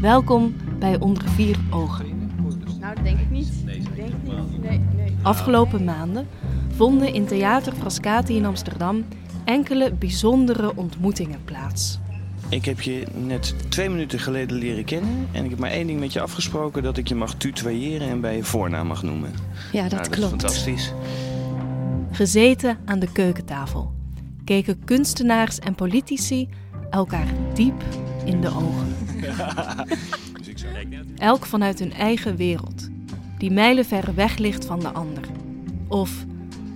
Welkom 0.00 0.54
bij 0.78 1.00
Onder 1.00 1.28
Vier 1.28 1.56
Ogen. 1.70 2.06
Nou, 2.80 2.94
dat 2.94 3.04
denk 3.04 3.18
ik 3.18 3.30
niet. 3.30 3.48
Ik 3.66 3.96
denk 3.96 4.12
niet. 4.22 4.62
Nee, 4.62 4.80
nee. 4.96 5.16
Afgelopen 5.22 5.84
maanden 5.84 6.26
vonden 6.76 7.12
in 7.14 7.26
Theater 7.26 7.72
Frascati 7.72 8.36
in 8.36 8.44
Amsterdam 8.44 9.04
enkele 9.44 9.92
bijzondere 9.92 10.76
ontmoetingen 10.76 11.44
plaats. 11.44 11.98
Ik 12.48 12.64
heb 12.64 12.80
je 12.80 13.06
net 13.26 13.54
twee 13.68 13.90
minuten 13.90 14.18
geleden 14.18 14.56
leren 14.56 14.84
kennen. 14.84 15.28
En 15.32 15.44
ik 15.44 15.50
heb 15.50 15.58
maar 15.58 15.70
één 15.70 15.86
ding 15.86 16.00
met 16.00 16.12
je 16.12 16.20
afgesproken: 16.20 16.82
dat 16.82 16.96
ik 16.96 17.08
je 17.08 17.14
mag 17.14 17.34
tutoyeren 17.34 18.08
en 18.08 18.20
bij 18.20 18.36
je 18.36 18.44
voornaam 18.44 18.86
mag 18.86 19.02
noemen. 19.02 19.30
Ja, 19.72 19.82
dat 19.82 19.90
Nou, 19.90 20.02
dat 20.02 20.08
klopt. 20.08 20.32
is 20.34 20.40
fantastisch. 20.40 20.92
Gezeten 22.10 22.78
aan 22.84 22.98
de 22.98 23.12
keukentafel 23.12 23.92
keken 24.44 24.84
kunstenaars 24.84 25.58
en 25.58 25.74
politici 25.74 26.48
elkaar 26.90 27.26
diep 27.54 27.82
in 28.24 28.40
de 28.40 28.48
ogen. 28.48 28.94
Elk 31.16 31.46
vanuit 31.46 31.78
hun 31.78 31.92
eigen 31.92 32.36
wereld, 32.36 32.88
die 33.38 33.50
mijlenver 33.50 34.14
weg 34.14 34.36
ligt 34.36 34.64
van 34.64 34.80
de 34.80 34.88
ander. 34.88 35.24
Of 35.88 36.10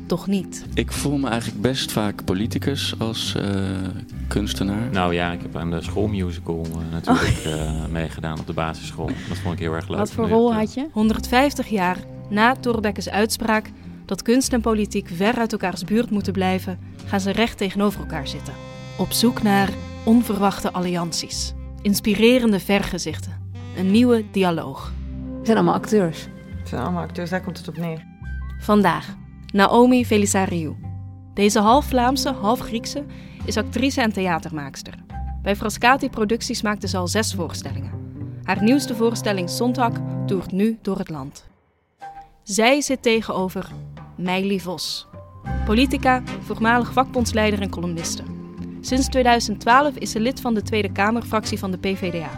toch 0.06 0.26
niet. 0.26 0.66
Ik 0.74 0.92
voel 0.92 1.16
me 1.16 1.28
eigenlijk 1.28 1.62
best 1.62 1.92
vaak 1.92 2.24
politicus 2.24 2.94
als 2.98 3.34
eh, 3.34 3.44
kunstenaar. 4.28 4.90
Nou 4.90 5.14
ja, 5.14 5.32
ik 5.32 5.42
heb 5.42 5.56
aan 5.56 5.70
de 5.70 5.82
schoolmusical 5.82 6.66
eh, 6.70 6.92
natuurlijk 6.92 7.44
eh, 7.44 7.86
meegedaan 7.86 8.38
op 8.38 8.46
de 8.46 8.52
basisschool. 8.52 9.10
Dat 9.28 9.38
vond 9.38 9.54
ik 9.54 9.60
heel 9.60 9.72
erg 9.72 9.88
leuk. 9.88 9.98
Wat 9.98 10.12
voor 10.12 10.28
rol 10.28 10.54
had 10.54 10.74
je? 10.74 10.88
150 10.92 11.68
jaar 11.68 11.98
na 12.30 12.54
Thorbecke's 12.54 13.08
uitspraak 13.08 13.70
dat 14.06 14.22
kunst 14.22 14.52
en 14.52 14.60
politiek 14.60 15.08
ver 15.14 15.34
uit 15.34 15.52
elkaars 15.52 15.84
buurt 15.84 16.10
moeten 16.10 16.32
blijven, 16.32 16.78
gaan 17.06 17.20
ze 17.20 17.30
recht 17.30 17.58
tegenover 17.58 18.00
elkaar 18.00 18.28
zitten. 18.28 18.54
Op 18.98 19.12
zoek 19.12 19.42
naar 19.42 19.70
onverwachte 20.04 20.72
allianties, 20.72 21.54
inspirerende 21.84 22.60
vergezichten, 22.60 23.32
een 23.76 23.90
nieuwe 23.90 24.24
dialoog. 24.30 24.92
We 25.38 25.44
zijn 25.44 25.56
allemaal 25.56 25.74
acteurs. 25.74 26.28
Het 26.58 26.68
zijn 26.68 26.82
allemaal 26.82 27.02
acteurs, 27.02 27.30
daar 27.30 27.42
komt 27.42 27.58
het 27.58 27.68
op 27.68 27.76
neer. 27.76 28.04
Vandaag 28.60 29.16
Naomi 29.52 30.06
Felisariou. 30.06 30.76
Deze 31.34 31.60
half 31.60 31.84
Vlaamse, 31.84 32.32
half 32.32 32.58
Griekse 32.58 33.04
is 33.44 33.56
actrice 33.56 34.00
en 34.00 34.12
theatermaakster. 34.12 34.94
Bij 35.42 35.56
Frascati 35.56 36.10
Producties 36.10 36.62
maakte 36.62 36.88
ze 36.88 36.96
al 36.96 37.08
zes 37.08 37.34
voorstellingen. 37.34 37.92
Haar 38.42 38.62
nieuwste 38.62 38.94
voorstelling 38.94 39.50
Sonntag 39.50 39.92
toert 40.26 40.52
nu 40.52 40.78
door 40.82 40.98
het 40.98 41.08
land. 41.08 41.46
Zij 42.42 42.80
zit 42.80 43.02
tegenover 43.02 43.70
Meili 44.16 44.60
Vos. 44.60 45.06
Politica, 45.64 46.22
voormalig 46.40 46.92
vakbondsleider 46.92 47.60
en 47.60 47.70
columniste. 47.70 48.33
Sinds 48.84 49.08
2012 49.08 49.96
is 49.96 50.10
ze 50.10 50.20
lid 50.20 50.40
van 50.40 50.54
de 50.54 50.62
Tweede 50.62 50.92
Kamerfractie 50.92 51.58
van 51.58 51.70
de 51.70 51.78
PVDA. 51.78 52.30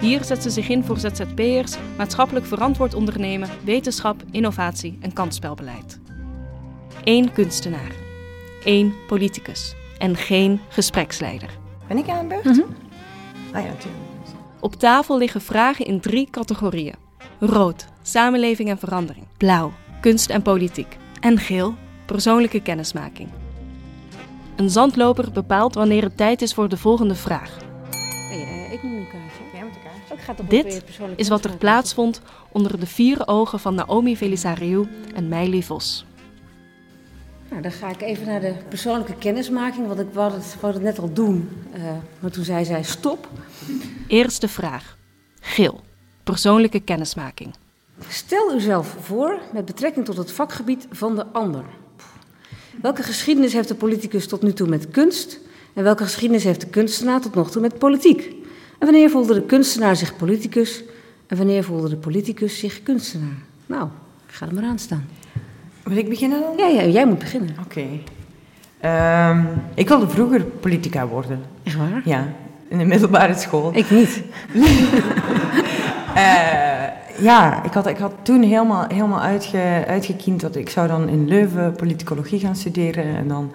Hier 0.00 0.24
zet 0.24 0.42
ze 0.42 0.50
zich 0.50 0.68
in 0.68 0.84
voor 0.84 0.98
ZZP'ers, 0.98 1.76
maatschappelijk 1.96 2.46
verantwoord 2.46 2.94
ondernemen, 2.94 3.48
wetenschap, 3.64 4.22
innovatie 4.30 4.98
en 5.00 5.12
kansspelbeleid. 5.12 6.00
Eén 7.04 7.32
kunstenaar, 7.32 7.92
één 8.64 8.94
politicus 9.06 9.74
en 9.98 10.16
geen 10.16 10.60
gespreksleider. 10.68 11.58
Ben 11.88 11.98
ik 11.98 12.08
aan 12.08 12.28
de 12.28 12.34
beurt? 12.34 12.56
Mhm. 12.56 12.72
Ah 13.52 13.62
ja, 13.62 13.68
natuurlijk. 13.68 14.04
Op 14.60 14.74
tafel 14.74 15.18
liggen 15.18 15.40
vragen 15.40 15.86
in 15.86 16.00
drie 16.00 16.28
categorieën: 16.30 16.94
rood, 17.38 17.86
samenleving 18.02 18.68
en 18.68 18.78
verandering, 18.78 19.26
blauw, 19.36 19.72
kunst 20.00 20.30
en 20.30 20.42
politiek, 20.42 20.96
en 21.20 21.38
geel, 21.38 21.74
persoonlijke 22.06 22.60
kennismaking. 22.60 23.28
Een 24.60 24.70
zandloper 24.70 25.32
bepaalt 25.32 25.74
wanneer 25.74 26.02
het 26.02 26.16
tijd 26.16 26.42
is 26.42 26.54
voor 26.54 26.68
de 26.68 26.76
volgende 26.76 27.14
vraag. 27.14 27.56
Hey, 28.28 28.42
eh, 28.42 28.72
ik 28.72 28.82
moet 28.82 28.98
een 28.98 29.08
kaartje. 29.12 29.42
Jij 29.52 29.64
met 29.64 29.74
elkaar. 29.76 30.18
Ik 30.18 30.20
ga 30.20 30.34
toch 30.34 30.46
Dit 30.46 30.82
Is 31.16 31.28
wat 31.28 31.44
er 31.44 31.56
plaatsvond 31.56 32.20
onder 32.52 32.80
de 32.80 32.86
vier 32.86 33.28
ogen 33.28 33.60
van 33.60 33.74
Naomi 33.74 34.16
Felisariou 34.16 34.88
en 35.14 35.28
Meili 35.28 35.62
Vos. 35.62 36.04
Nou, 37.50 37.62
dan 37.62 37.72
ga 37.72 37.88
ik 37.88 38.00
even 38.00 38.26
naar 38.26 38.40
de 38.40 38.54
persoonlijke 38.68 39.14
kennismaking, 39.14 39.86
want 39.86 40.00
ik 40.00 40.12
wou 40.12 40.32
het, 40.32 40.56
wou 40.60 40.72
het 40.72 40.82
net 40.82 40.98
al 40.98 41.12
doen. 41.12 41.48
eh, 41.72 41.82
maar 42.18 42.30
toen 42.30 42.44
zei 42.44 42.64
zij 42.64 42.82
stop. 42.82 43.28
Eerste 44.06 44.48
vraag. 44.48 44.96
Geel, 45.40 45.80
persoonlijke 46.24 46.80
kennismaking. 46.80 47.54
Stel 48.08 48.54
uzelf 48.54 48.96
voor 49.00 49.38
met 49.52 49.64
betrekking 49.64 50.04
tot 50.04 50.16
het 50.16 50.32
vakgebied 50.32 50.86
van 50.90 51.14
de 51.14 51.26
ander. 51.26 51.64
Welke 52.82 53.02
geschiedenis 53.02 53.52
heeft 53.52 53.68
de 53.68 53.74
politicus 53.74 54.26
tot 54.26 54.42
nu 54.42 54.52
toe 54.52 54.68
met 54.68 54.90
kunst? 54.90 55.40
En 55.72 55.82
welke 55.82 56.04
geschiedenis 56.04 56.44
heeft 56.44 56.60
de 56.60 56.66
kunstenaar 56.66 57.20
tot 57.20 57.34
nog 57.34 57.50
toe 57.50 57.62
met 57.62 57.78
politiek? 57.78 58.20
En 58.78 58.86
wanneer 58.86 59.10
voelde 59.10 59.34
de 59.34 59.42
kunstenaar 59.42 59.96
zich 59.96 60.16
politicus? 60.16 60.84
En 61.26 61.36
wanneer 61.36 61.64
voelde 61.64 61.88
de 61.88 61.96
politicus 61.96 62.58
zich 62.58 62.82
kunstenaar? 62.82 63.38
Nou, 63.66 63.88
ik 64.28 64.34
ga 64.34 64.46
er 64.46 64.54
maar 64.54 64.64
aan 64.64 64.78
staan. 64.78 65.08
Wil 65.82 65.96
ik 65.96 66.08
beginnen 66.08 66.40
dan? 66.40 66.56
Ja, 66.56 66.66
ja 66.66 66.88
jij 66.88 67.06
moet 67.06 67.18
beginnen. 67.18 67.56
Oké. 67.64 67.86
Ehm, 68.80 69.44
ik 69.74 69.88
wilde 69.88 70.08
vroeger 70.08 70.44
politica 70.44 71.06
worden. 71.06 71.42
Echt 71.62 71.76
waar? 71.76 72.02
Ja, 72.04 72.32
in 72.68 72.78
de 72.78 72.84
middelbare 72.84 73.34
school. 73.34 73.70
Ik 73.74 73.90
niet. 73.90 74.22
Eh, 76.14 76.79
ja, 77.20 77.64
ik 77.64 77.72
had, 77.72 77.86
ik 77.86 77.98
had 77.98 78.12
toen 78.22 78.42
helemaal, 78.42 78.84
helemaal 78.88 79.20
uitge, 79.20 79.84
uitgekiend 79.86 80.40
dat 80.40 80.56
ik 80.56 80.70
zou 80.70 80.88
dan 80.88 81.08
in 81.08 81.28
Leuven 81.28 81.72
politicologie 81.72 82.40
gaan 82.40 82.56
studeren. 82.56 83.04
En 83.04 83.28
dan, 83.28 83.52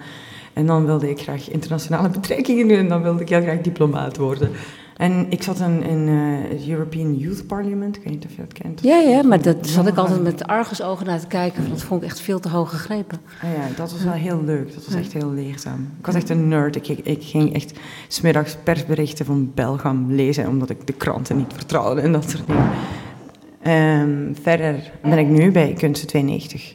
en 0.52 0.66
dan 0.66 0.86
wilde 0.86 1.10
ik 1.10 1.20
graag 1.20 1.50
internationale 1.50 2.08
betrekkingen 2.20 2.68
doen 2.68 2.78
en 2.78 2.88
dan 2.88 3.02
wilde 3.02 3.22
ik 3.22 3.28
heel 3.28 3.42
graag 3.42 3.60
diplomaat 3.60 4.16
worden. 4.16 4.50
En 4.96 5.26
ik 5.28 5.42
zat 5.42 5.60
in, 5.60 5.82
in 5.82 6.08
eh, 6.08 6.50
het 6.50 6.68
European 6.68 7.14
Youth 7.16 7.46
Parliament, 7.46 7.96
ik 7.96 8.02
weet 8.02 8.12
niet 8.12 8.24
of 8.24 8.30
je 8.30 8.36
dat 8.36 8.52
kent. 8.52 8.80
Ja, 8.82 8.98
ja, 8.98 9.22
maar 9.22 9.42
dat 9.42 9.66
zat 9.66 9.86
ik 9.86 9.96
altijd 9.96 10.22
met 10.22 10.46
argusogen 10.46 11.06
naar 11.06 11.20
te 11.20 11.26
kijken. 11.26 11.62
want 11.62 11.74
Dat 11.74 11.82
vond 11.82 12.02
ik 12.02 12.08
echt 12.08 12.20
veel 12.20 12.40
te 12.40 12.48
hoog 12.48 12.70
gegrepen. 12.70 13.18
Ah 13.42 13.50
ja, 13.50 13.76
dat 13.76 13.92
was 13.92 14.04
wel 14.04 14.12
heel 14.12 14.42
leuk. 14.44 14.74
Dat 14.74 14.84
was 14.84 14.94
echt 14.94 15.12
heel 15.12 15.30
leerzaam. 15.30 15.88
Ik 15.98 16.06
was 16.06 16.14
echt 16.14 16.30
een 16.30 16.48
nerd. 16.48 16.76
Ik, 16.76 16.88
ik 16.88 17.22
ging 17.22 17.54
echt 17.54 17.72
smiddags 18.08 18.56
persberichten 18.62 19.26
van 19.26 19.50
Belgam 19.54 20.12
lezen, 20.12 20.48
omdat 20.48 20.70
ik 20.70 20.86
de 20.86 20.92
kranten 20.92 21.36
niet 21.36 21.52
vertrouwde 21.54 22.00
en 22.00 22.12
dat 22.12 22.30
soort 22.30 22.46
dingen. 22.46 22.70
Ehm, 23.66 24.34
verder 24.42 24.92
ben 25.02 25.18
ik 25.18 25.26
nu 25.26 25.50
bij 25.50 25.72
Kunsten 25.72 26.08
92. 26.08 26.74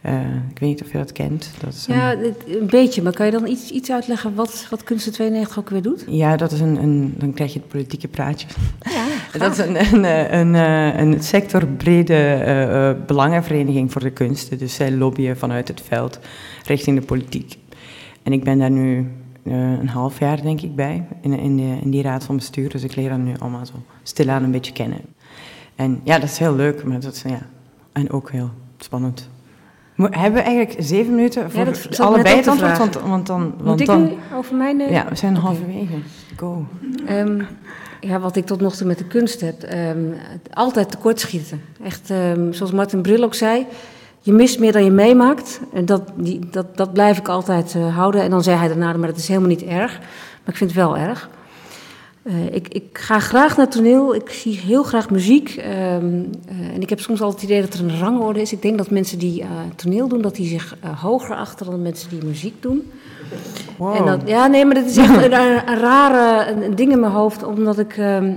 Eh, 0.00 0.20
ik 0.50 0.58
weet 0.58 0.68
niet 0.68 0.82
of 0.82 0.92
je 0.92 0.98
dat 0.98 1.12
kent. 1.12 1.50
Dat 1.60 1.72
is 1.72 1.86
een, 1.86 1.94
Ja, 1.94 2.12
een 2.46 2.66
beetje. 2.66 3.02
Maar 3.02 3.12
kan 3.12 3.26
je 3.26 3.32
dan 3.32 3.46
iets, 3.46 3.70
iets 3.70 3.90
uitleggen 3.90 4.34
wat, 4.34 4.66
wat 4.70 4.84
Kunsten 4.84 5.12
92 5.12 5.58
ook 5.58 5.70
weer 5.70 5.82
doet? 5.82 6.04
ja, 6.08 6.36
dat 6.36 6.52
is 6.52 6.60
een, 6.60 6.82
een... 6.82 7.14
Dan 7.18 7.32
krijg 7.32 7.52
je 7.52 7.58
het 7.58 7.68
politieke 7.68 8.08
praatje. 8.08 8.46
Ja, 8.80 9.04
Dat 9.38 9.52
is 9.52 9.58
een, 9.58 9.94
een, 9.94 10.04
eh, 10.04 10.40
een, 10.40 10.54
eh, 10.54 11.00
een 11.00 11.22
sectorbrede 11.22 12.14
eh, 12.14 13.06
belangenvereniging 13.06 13.92
voor 13.92 14.00
de 14.00 14.10
kunsten. 14.10 14.58
Dus 14.58 14.74
zij 14.74 14.92
lobbyen 14.92 15.36
vanuit 15.36 15.68
het 15.68 15.80
veld 15.80 16.18
richting 16.66 16.98
de 16.98 17.06
politiek. 17.06 17.58
En 18.22 18.32
ik 18.32 18.44
ben 18.44 18.58
daar 18.58 18.70
nu 18.70 19.06
een 19.44 19.88
half 19.88 20.18
jaar, 20.18 20.42
denk 20.42 20.60
ik, 20.60 20.76
bij, 20.76 21.06
in, 21.20 21.38
in, 21.38 21.56
de, 21.56 21.78
in 21.82 21.90
die 21.90 22.02
raad 22.02 22.24
van 22.24 22.36
bestuur. 22.36 22.70
Dus 22.70 22.82
ik 22.82 22.96
leer 22.96 23.08
dat 23.08 23.18
nu 23.18 23.32
allemaal 23.38 23.66
zo 23.66 23.74
stilaan 24.02 24.42
een 24.42 24.50
beetje 24.50 24.72
kennen. 24.72 25.00
En 25.82 26.00
ja, 26.04 26.18
dat 26.18 26.28
is 26.28 26.38
heel 26.38 26.54
leuk, 26.54 26.84
maar 26.84 27.00
dat 27.00 27.14
is, 27.14 27.22
ja, 27.22 27.38
en 27.92 28.10
ook 28.10 28.30
heel 28.30 28.50
spannend. 28.78 29.28
Mo- 29.94 30.08
hebben 30.10 30.32
we 30.32 30.40
eigenlijk 30.48 30.76
zeven 30.84 31.14
minuten 31.14 31.50
voor 31.50 31.64
dat 31.64 31.84
ik 31.90 31.98
allebei 31.98 32.34
het 32.34 32.44
te 32.44 32.50
antwoord? 32.50 32.78
Want, 32.78 32.94
want 33.00 33.26
dan... 33.26 33.42
Moet 33.42 33.66
Want 33.66 33.80
ik 33.80 33.86
dan 33.86 34.02
nu 34.02 34.12
over 34.36 34.56
mijn... 34.56 34.80
eh, 34.80 34.90
ja, 34.90 35.06
we 35.08 35.14
zijn 35.16 35.36
Oké. 35.36 35.44
halverwege. 35.46 35.94
Go. 36.36 36.66
Ehm, 37.06 37.42
ja, 38.00 38.18
wat 38.20 38.36
ik 38.36 38.46
tot 38.46 38.60
nog 38.60 38.76
toe 38.76 38.86
met 38.86 38.98
de 38.98 39.04
kunst 39.04 39.40
heb. 39.40 39.62
ehm, 39.62 39.98
altijd 40.52 40.90
tekortschieten. 40.90 41.60
Echt, 41.84 42.10
ehm, 42.10 42.52
zoals 42.52 42.72
Martin 42.72 43.02
Brill 43.02 43.22
ook 43.22 43.34
zei. 43.34 43.66
Je 44.20 44.32
mist 44.32 44.58
meer 44.58 44.72
dan 44.72 44.84
je 44.84 44.90
meemaakt. 44.90 45.60
En 45.72 45.84
dat, 45.86 46.02
die, 46.16 46.38
dat, 46.50 46.76
dat 46.76 46.92
blijf 46.92 47.18
ik 47.18 47.28
altijd 47.28 47.74
eh, 47.74 47.96
houden. 47.96 48.22
En 48.22 48.30
dan 48.30 48.42
zei 48.42 48.56
hij 48.56 48.68
daarna, 48.68 48.92
maar 48.92 49.08
dat 49.08 49.16
is 49.16 49.28
helemaal 49.28 49.48
niet 49.48 49.62
erg. 49.64 49.98
Maar 49.98 50.48
ik 50.52 50.56
vind 50.56 50.70
het 50.70 50.78
wel 50.78 50.96
erg. 50.96 51.28
Eh, 52.22 52.54
ik, 52.54 52.68
ik 52.68 52.98
ga 52.98 53.18
graag 53.18 53.56
naar 53.56 53.68
toneel. 53.68 54.14
Ik 54.14 54.30
zie 54.30 54.58
heel 54.58 54.82
graag 54.82 55.10
muziek. 55.10 55.48
ehm, 55.50 55.70
eh, 56.48 56.74
en 56.74 56.80
ik 56.80 56.88
heb 56.88 57.00
soms 57.00 57.20
altijd 57.20 57.40
het 57.40 57.50
idee 57.50 57.62
dat 57.62 57.74
er 57.74 57.84
een 57.84 57.98
rangorde 57.98 58.40
is. 58.40 58.52
Ik 58.52 58.62
denk 58.62 58.78
dat 58.78 58.90
mensen 58.90 59.18
die 59.18 59.40
eh, 59.42 59.48
toneel 59.76 60.08
doen, 60.08 60.22
dat 60.22 60.34
die 60.34 60.46
zich 60.46 60.76
hoger 61.00 61.36
achten 61.36 61.66
dan 61.66 61.82
mensen 61.82 62.08
die 62.10 62.24
muziek 62.24 62.62
doen. 62.62 62.90
Wow. 63.76 63.96
En 63.96 64.04
dat, 64.04 64.20
ja, 64.28 64.46
nee, 64.46 64.64
maar 64.64 64.74
dat 64.74 64.84
is 64.84 64.96
echt 64.96 65.08
een, 65.16 65.32
een, 65.32 65.68
een 65.68 65.78
rare 65.78 66.50
een, 66.64 66.74
ding 66.74 66.92
in 66.92 67.00
mijn 67.00 67.12
hoofd, 67.12 67.42
omdat 67.44 67.78
ik 67.78 67.96
ehm, 67.96 68.32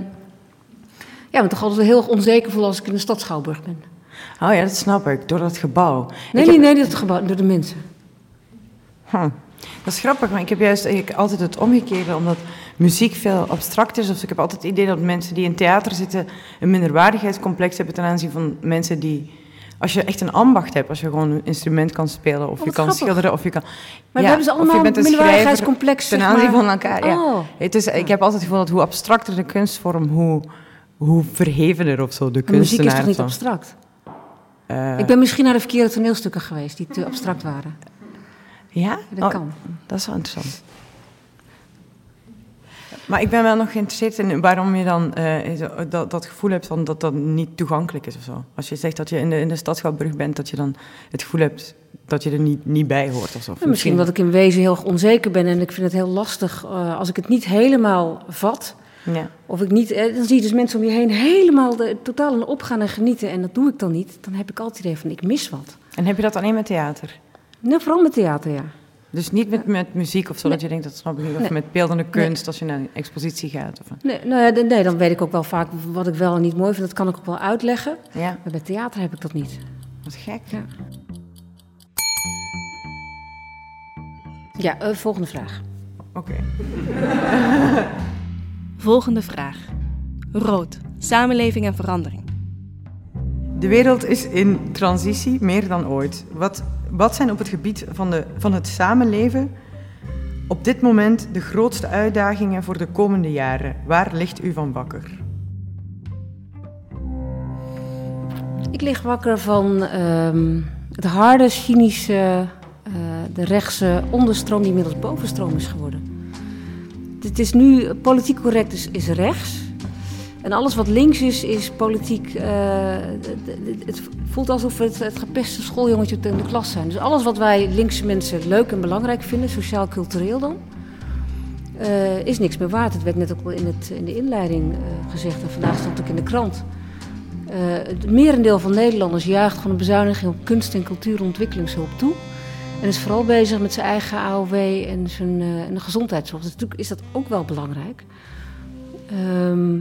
ja, 1.30 1.42
me 1.42 1.48
toch 1.48 1.62
altijd 1.62 1.86
heel 1.86 2.00
onzeker 2.08 2.50
voel 2.50 2.64
als 2.64 2.78
ik 2.80 2.86
in 2.86 2.92
de 2.92 2.98
stad 2.98 3.20
Schouwburg 3.20 3.62
ben. 3.62 3.82
Oh 4.40 4.54
ja, 4.54 4.60
dat 4.60 4.76
snap 4.76 5.06
ik. 5.06 5.28
Door 5.28 5.38
dat 5.38 5.56
gebouw. 5.56 6.06
Nee, 6.32 6.44
Ik 6.44 6.50
nee, 6.50 6.66
heb- 6.66 6.74
nee, 6.74 6.84
dat 6.84 6.94
gebouw, 6.94 7.24
door 7.24 7.36
de 7.36 7.42
mensen. 7.42 7.76
Hm. 9.04 9.28
Dat 9.84 9.94
is 9.94 9.98
grappig, 10.00 10.30
maar 10.30 10.40
ik 10.40 10.48
heb 10.48 10.58
juist 10.60 10.84
eigenlijk 10.84 11.16
altijd 11.16 11.40
het 11.40 11.56
omgekeerde, 11.58 12.16
omdat 12.16 12.36
muziek 12.76 13.14
veel 13.14 13.46
abstract 13.48 13.98
is. 13.98 14.10
Of 14.10 14.22
ik 14.22 14.28
heb 14.28 14.38
altijd 14.38 14.62
het 14.62 14.70
idee 14.70 14.86
dat 14.86 14.98
mensen 15.00 15.34
die 15.34 15.44
in 15.44 15.54
theater 15.54 15.94
zitten 15.94 16.26
een 16.60 16.70
minderwaardigheidscomplex 16.70 17.76
hebben 17.76 17.94
ten 17.94 18.04
aanzien 18.04 18.30
van 18.30 18.56
mensen 18.60 18.98
die... 19.00 19.30
Als 19.78 19.92
je 19.92 20.02
echt 20.04 20.20
een 20.20 20.32
ambacht 20.32 20.74
hebt, 20.74 20.88
als 20.88 21.00
je 21.00 21.06
gewoon 21.06 21.30
een 21.30 21.40
instrument 21.44 21.92
kan 21.92 22.08
spelen, 22.08 22.50
of 22.50 22.58
Oh, 22.60 22.64
je 22.64 22.72
kan 22.72 22.72
grappig. 22.72 22.94
schilderen, 22.94 23.32
of 23.32 23.42
je 23.42 23.50
kan... 23.50 23.62
Maar 24.12 24.22
Ja, 24.22 24.28
hebben 24.28 24.46
ze 24.46 24.52
allemaal 24.52 24.76
een 24.76 24.92
minderwaardigheidscomplex 24.92 26.08
ten 26.08 26.22
aanzien 26.22 26.50
van 26.50 26.68
elkaar. 26.68 27.06
Ja. 27.06 27.22
Oh. 27.24 27.38
Het 27.58 27.74
is, 27.74 27.86
ik 27.86 28.08
heb 28.08 28.22
altijd 28.22 28.32
het 28.40 28.42
gevoel 28.50 28.58
dat 28.64 28.68
hoe 28.68 28.80
abstracter 28.80 29.36
de 29.36 29.42
kunstvorm, 29.44 30.08
hoe 30.08 30.40
hoe 30.96 31.24
verhevener 31.32 32.02
of 32.02 32.12
zo 32.12 32.30
de 32.30 32.42
Maar 32.46 32.54
muziek 32.58 32.70
is 32.70 32.76
kunstenaar. 32.76 32.96
toch 32.96 33.06
niet 33.06 33.18
abstract? 33.20 33.74
Eh, 34.66 34.98
Ik 34.98 35.06
ben 35.06 35.18
misschien 35.18 35.44
naar 35.44 35.52
de 35.52 35.60
verkeerde 35.60 35.90
toneelstukken 35.90 36.40
geweest 36.40 36.76
die 36.76 36.86
te 36.86 37.04
abstract 37.06 37.42
waren. 37.42 37.76
Ja? 38.68 38.98
Dat 39.08 39.24
Oh, 39.24 39.30
kan. 39.30 39.52
Dat 39.86 39.98
is 39.98 40.06
wel 40.06 40.14
interessant. 40.16 40.62
Maar 43.06 43.20
ik 43.20 43.30
ben 43.30 43.42
wel 43.42 43.56
nog 43.56 43.72
geïnteresseerd 43.72 44.18
in 44.18 44.40
waarom 44.40 44.74
je 44.74 44.84
dan 44.84 45.14
eh, 45.14 45.60
dat, 45.88 46.10
dat 46.10 46.26
gevoel 46.26 46.50
hebt 46.50 46.66
van 46.66 46.84
dat 46.84 47.00
dat 47.00 47.14
niet 47.14 47.56
toegankelijk 47.56 48.06
is 48.06 48.16
of 48.16 48.22
zo. 48.22 48.44
Als 48.54 48.68
je 48.68 48.76
zegt 48.76 48.96
dat 48.96 49.08
je 49.08 49.18
in 49.18 49.30
de, 49.30 49.40
in 49.40 49.48
de 49.48 49.56
stad 49.56 49.76
Schouwburg 49.76 50.16
bent, 50.16 50.36
dat 50.36 50.48
je 50.48 50.56
dan 50.56 50.74
het 51.10 51.22
gevoel 51.22 51.40
hebt 51.40 51.74
dat 52.06 52.22
je 52.22 52.30
er 52.30 52.38
niet, 52.38 52.66
niet 52.66 52.86
bij 52.86 53.10
hoort 53.10 53.34
of 53.36 53.42
zo. 53.42 53.52
Of 53.52 53.60
Ja, 53.60 53.68
misschien 53.68 53.92
omdat 53.92 54.08
ik 54.08 54.18
in 54.18 54.30
wezen 54.30 54.60
heel 54.60 54.78
onzeker 54.84 55.30
ben 55.30 55.46
en 55.46 55.60
ik 55.60 55.72
vind 55.72 55.86
het 55.86 55.94
heel 55.94 56.08
lastig 56.08 56.64
eh, 56.64 56.98
als 56.98 57.08
ik 57.08 57.16
het 57.16 57.28
niet 57.28 57.44
helemaal 57.44 58.22
vat. 58.28 58.76
Ja. 59.12 59.30
Of 59.46 59.62
ik 59.62 59.70
niet, 59.70 59.90
eh, 59.90 60.14
dan 60.14 60.24
zie 60.24 60.36
je 60.36 60.42
dus 60.42 60.52
mensen 60.52 60.78
om 60.78 60.84
je 60.84 60.90
heen 60.90 61.10
helemaal 61.10 61.76
de, 61.76 61.96
totaal 62.02 62.32
aan 62.32 62.46
opgaan 62.46 62.80
en 62.80 62.88
genieten. 62.88 63.30
En 63.30 63.40
dat 63.40 63.54
doe 63.54 63.68
ik 63.68 63.78
dan 63.78 63.92
niet. 63.92 64.18
Dan 64.20 64.32
heb 64.32 64.50
ik 64.50 64.58
altijd 64.58 64.76
het 64.76 64.86
idee 64.86 64.98
van 64.98 65.10
ik 65.10 65.22
mis 65.22 65.48
wat. 65.48 65.76
En 65.94 66.04
heb 66.04 66.16
je 66.16 66.22
dat 66.22 66.36
alleen 66.36 66.54
met 66.54 66.66
theater? 66.66 67.18
Nou, 67.60 67.82
vooral 67.82 68.02
met 68.02 68.12
theater, 68.12 68.52
ja. 68.52 68.64
Dus 69.16 69.30
niet 69.30 69.50
met, 69.50 69.66
met 69.66 69.94
muziek 69.94 70.30
of 70.30 70.38
zo, 70.38 70.48
dat 70.48 70.60
je 70.60 70.68
denkt, 70.68 70.84
dat 70.84 70.96
snap 70.96 71.18
ik 71.18 71.24
niet. 71.24 71.34
Of 71.34 71.40
Nee. 71.40 71.50
met 71.50 71.72
beeldende 71.72 72.04
kunst, 72.04 72.46
als 72.46 72.58
je 72.58 72.64
naar 72.64 72.78
een 72.78 72.88
expositie 72.92 73.50
gaat. 73.50 73.80
Of, 73.80 74.02
Nee, 74.02 74.24
nou 74.24 74.42
ja, 74.42 74.62
nee, 74.62 74.82
dan 74.82 74.96
weet 74.96 75.10
ik 75.10 75.22
ook 75.22 75.32
wel 75.32 75.42
vaak 75.42 75.68
wat 75.92 76.06
ik 76.06 76.14
wel 76.14 76.34
en 76.36 76.40
niet 76.42 76.56
mooi 76.56 76.72
vind. 76.74 76.86
Dat 76.86 76.96
kan 76.96 77.08
ik 77.08 77.16
ook 77.16 77.26
wel 77.26 77.38
uitleggen. 77.38 77.96
ja, 78.12 78.38
Maar 78.42 78.52
bij 78.52 78.60
theater 78.60 79.00
heb 79.00 79.12
ik 79.12 79.20
dat 79.20 79.32
niet. 79.32 79.58
wat 80.04 80.14
gek. 80.14 80.40
Ja, 80.44 80.64
ja 84.58 84.78
eh, 84.78 84.94
volgende 84.94 85.26
vraag. 85.28 85.60
Oké. 86.14 86.34
Volgende 88.76 89.22
vraag. 89.22 89.56
Rood. 90.32 90.78
Samenleving 90.98 91.66
en 91.66 91.74
verandering. 91.74 92.22
De 93.58 93.68
wereld 93.68 94.04
is 94.04 94.28
in 94.28 94.72
transitie, 94.72 95.38
meer 95.40 95.68
dan 95.68 95.86
ooit. 95.86 96.24
Wat, 96.32 96.62
wat 96.90 97.14
zijn 97.14 97.30
op 97.30 97.38
het 97.38 97.48
gebied 97.48 97.86
van, 97.92 98.10
de, 98.10 98.24
van 98.38 98.52
het 98.52 98.66
samenleven 98.66 99.50
op 100.48 100.64
dit 100.64 100.80
moment 100.80 101.28
de 101.32 101.40
grootste 101.40 101.86
uitdagingen 101.86 102.62
voor 102.62 102.78
de 102.78 102.86
komende 102.86 103.32
jaren? 103.32 103.76
Waar 103.86 104.10
ligt 104.14 104.44
u 104.44 104.52
van 104.52 104.72
wakker? 104.72 105.10
Ik 108.70 108.80
lig 108.80 109.02
wakker 109.02 109.38
van 109.38 109.82
ehm, 109.82 110.60
het 110.92 111.04
harde, 111.04 111.48
cynische, 111.48 112.46
eh, 112.82 112.92
de 113.32 113.44
rechtse 113.44 114.02
onderstroom 114.10 114.60
die 114.60 114.68
inmiddels 114.68 114.98
bovenstroom 114.98 115.56
is 115.56 115.66
geworden. 115.66 116.30
Het 117.22 117.38
is 117.38 117.52
nu, 117.52 117.94
politiek 117.94 118.40
correct 118.40 118.72
is, 118.72 118.90
is 118.90 119.08
rechts. 119.08 119.65
En 120.46 120.52
alles 120.52 120.74
wat 120.74 120.88
links 120.88 121.22
is, 121.22 121.44
is 121.44 121.70
politiek. 121.70 122.34
eh, 122.34 122.96
het- 123.86 124.02
voelt 124.30 124.50
alsof 124.50 124.78
we 124.78 124.84
het, 124.84 124.98
het 124.98 125.18
gepeste 125.18 125.62
schooljongetje 125.62 126.16
in 126.22 126.36
de 126.36 126.42
klas 126.42 126.70
zijn. 126.70 126.88
Dus 126.88 126.98
alles 126.98 127.22
wat 127.22 127.36
wij 127.38 127.68
linkse 127.68 128.04
mensen 128.06 128.48
leuk 128.48 128.70
en 128.72 128.80
belangrijk 128.80 129.22
vinden, 129.22 129.48
sociaal-cultureel 129.48 130.38
dan, 130.38 130.56
eh, 131.78 132.26
is 132.26 132.38
niks 132.38 132.56
meer 132.56 132.68
waard. 132.68 132.92
Het 132.92 133.02
werd 133.02 133.16
net 133.16 133.32
ook 133.32 133.40
wel 133.42 133.52
in, 133.52 133.66
het, 133.66 133.90
in 133.90 134.04
de 134.04 134.16
inleiding 134.16 134.72
eh, 134.72 134.78
gezegd 135.10 135.42
en 135.42 135.50
vandaag 135.50 135.78
stond 135.78 136.00
ook 136.00 136.06
in 136.08 136.16
de 136.16 136.22
krant. 136.22 136.64
Het 137.50 138.10
merendeel 138.10 138.58
van 138.58 138.74
Nederlanders 138.74 139.24
juicht 139.24 139.56
gewoon 139.56 139.70
een 139.72 139.76
bezuiniging 139.78 140.30
op 140.30 140.44
kunst- 140.44 140.74
en 140.74 140.82
cultuurontwikkelingshulp 140.82 141.88
toe. 141.96 142.12
En 142.82 142.88
is 142.88 142.98
vooral 142.98 143.24
bezig 143.24 143.60
met 143.60 143.72
zijn 143.72 143.86
eigen 143.86 144.18
AOW 144.18 144.54
en, 144.54 145.08
zijn, 145.08 145.40
en 145.68 145.74
de 145.74 145.80
gezondheidszorg. 145.80 146.42
Dus 146.42 146.52
natuurlijk 146.52 146.80
is 146.80 146.88
dat 146.88 147.02
ook 147.12 147.28
wel 147.28 147.44
belangrijk. 147.44 148.04
Ehm, 149.10 149.78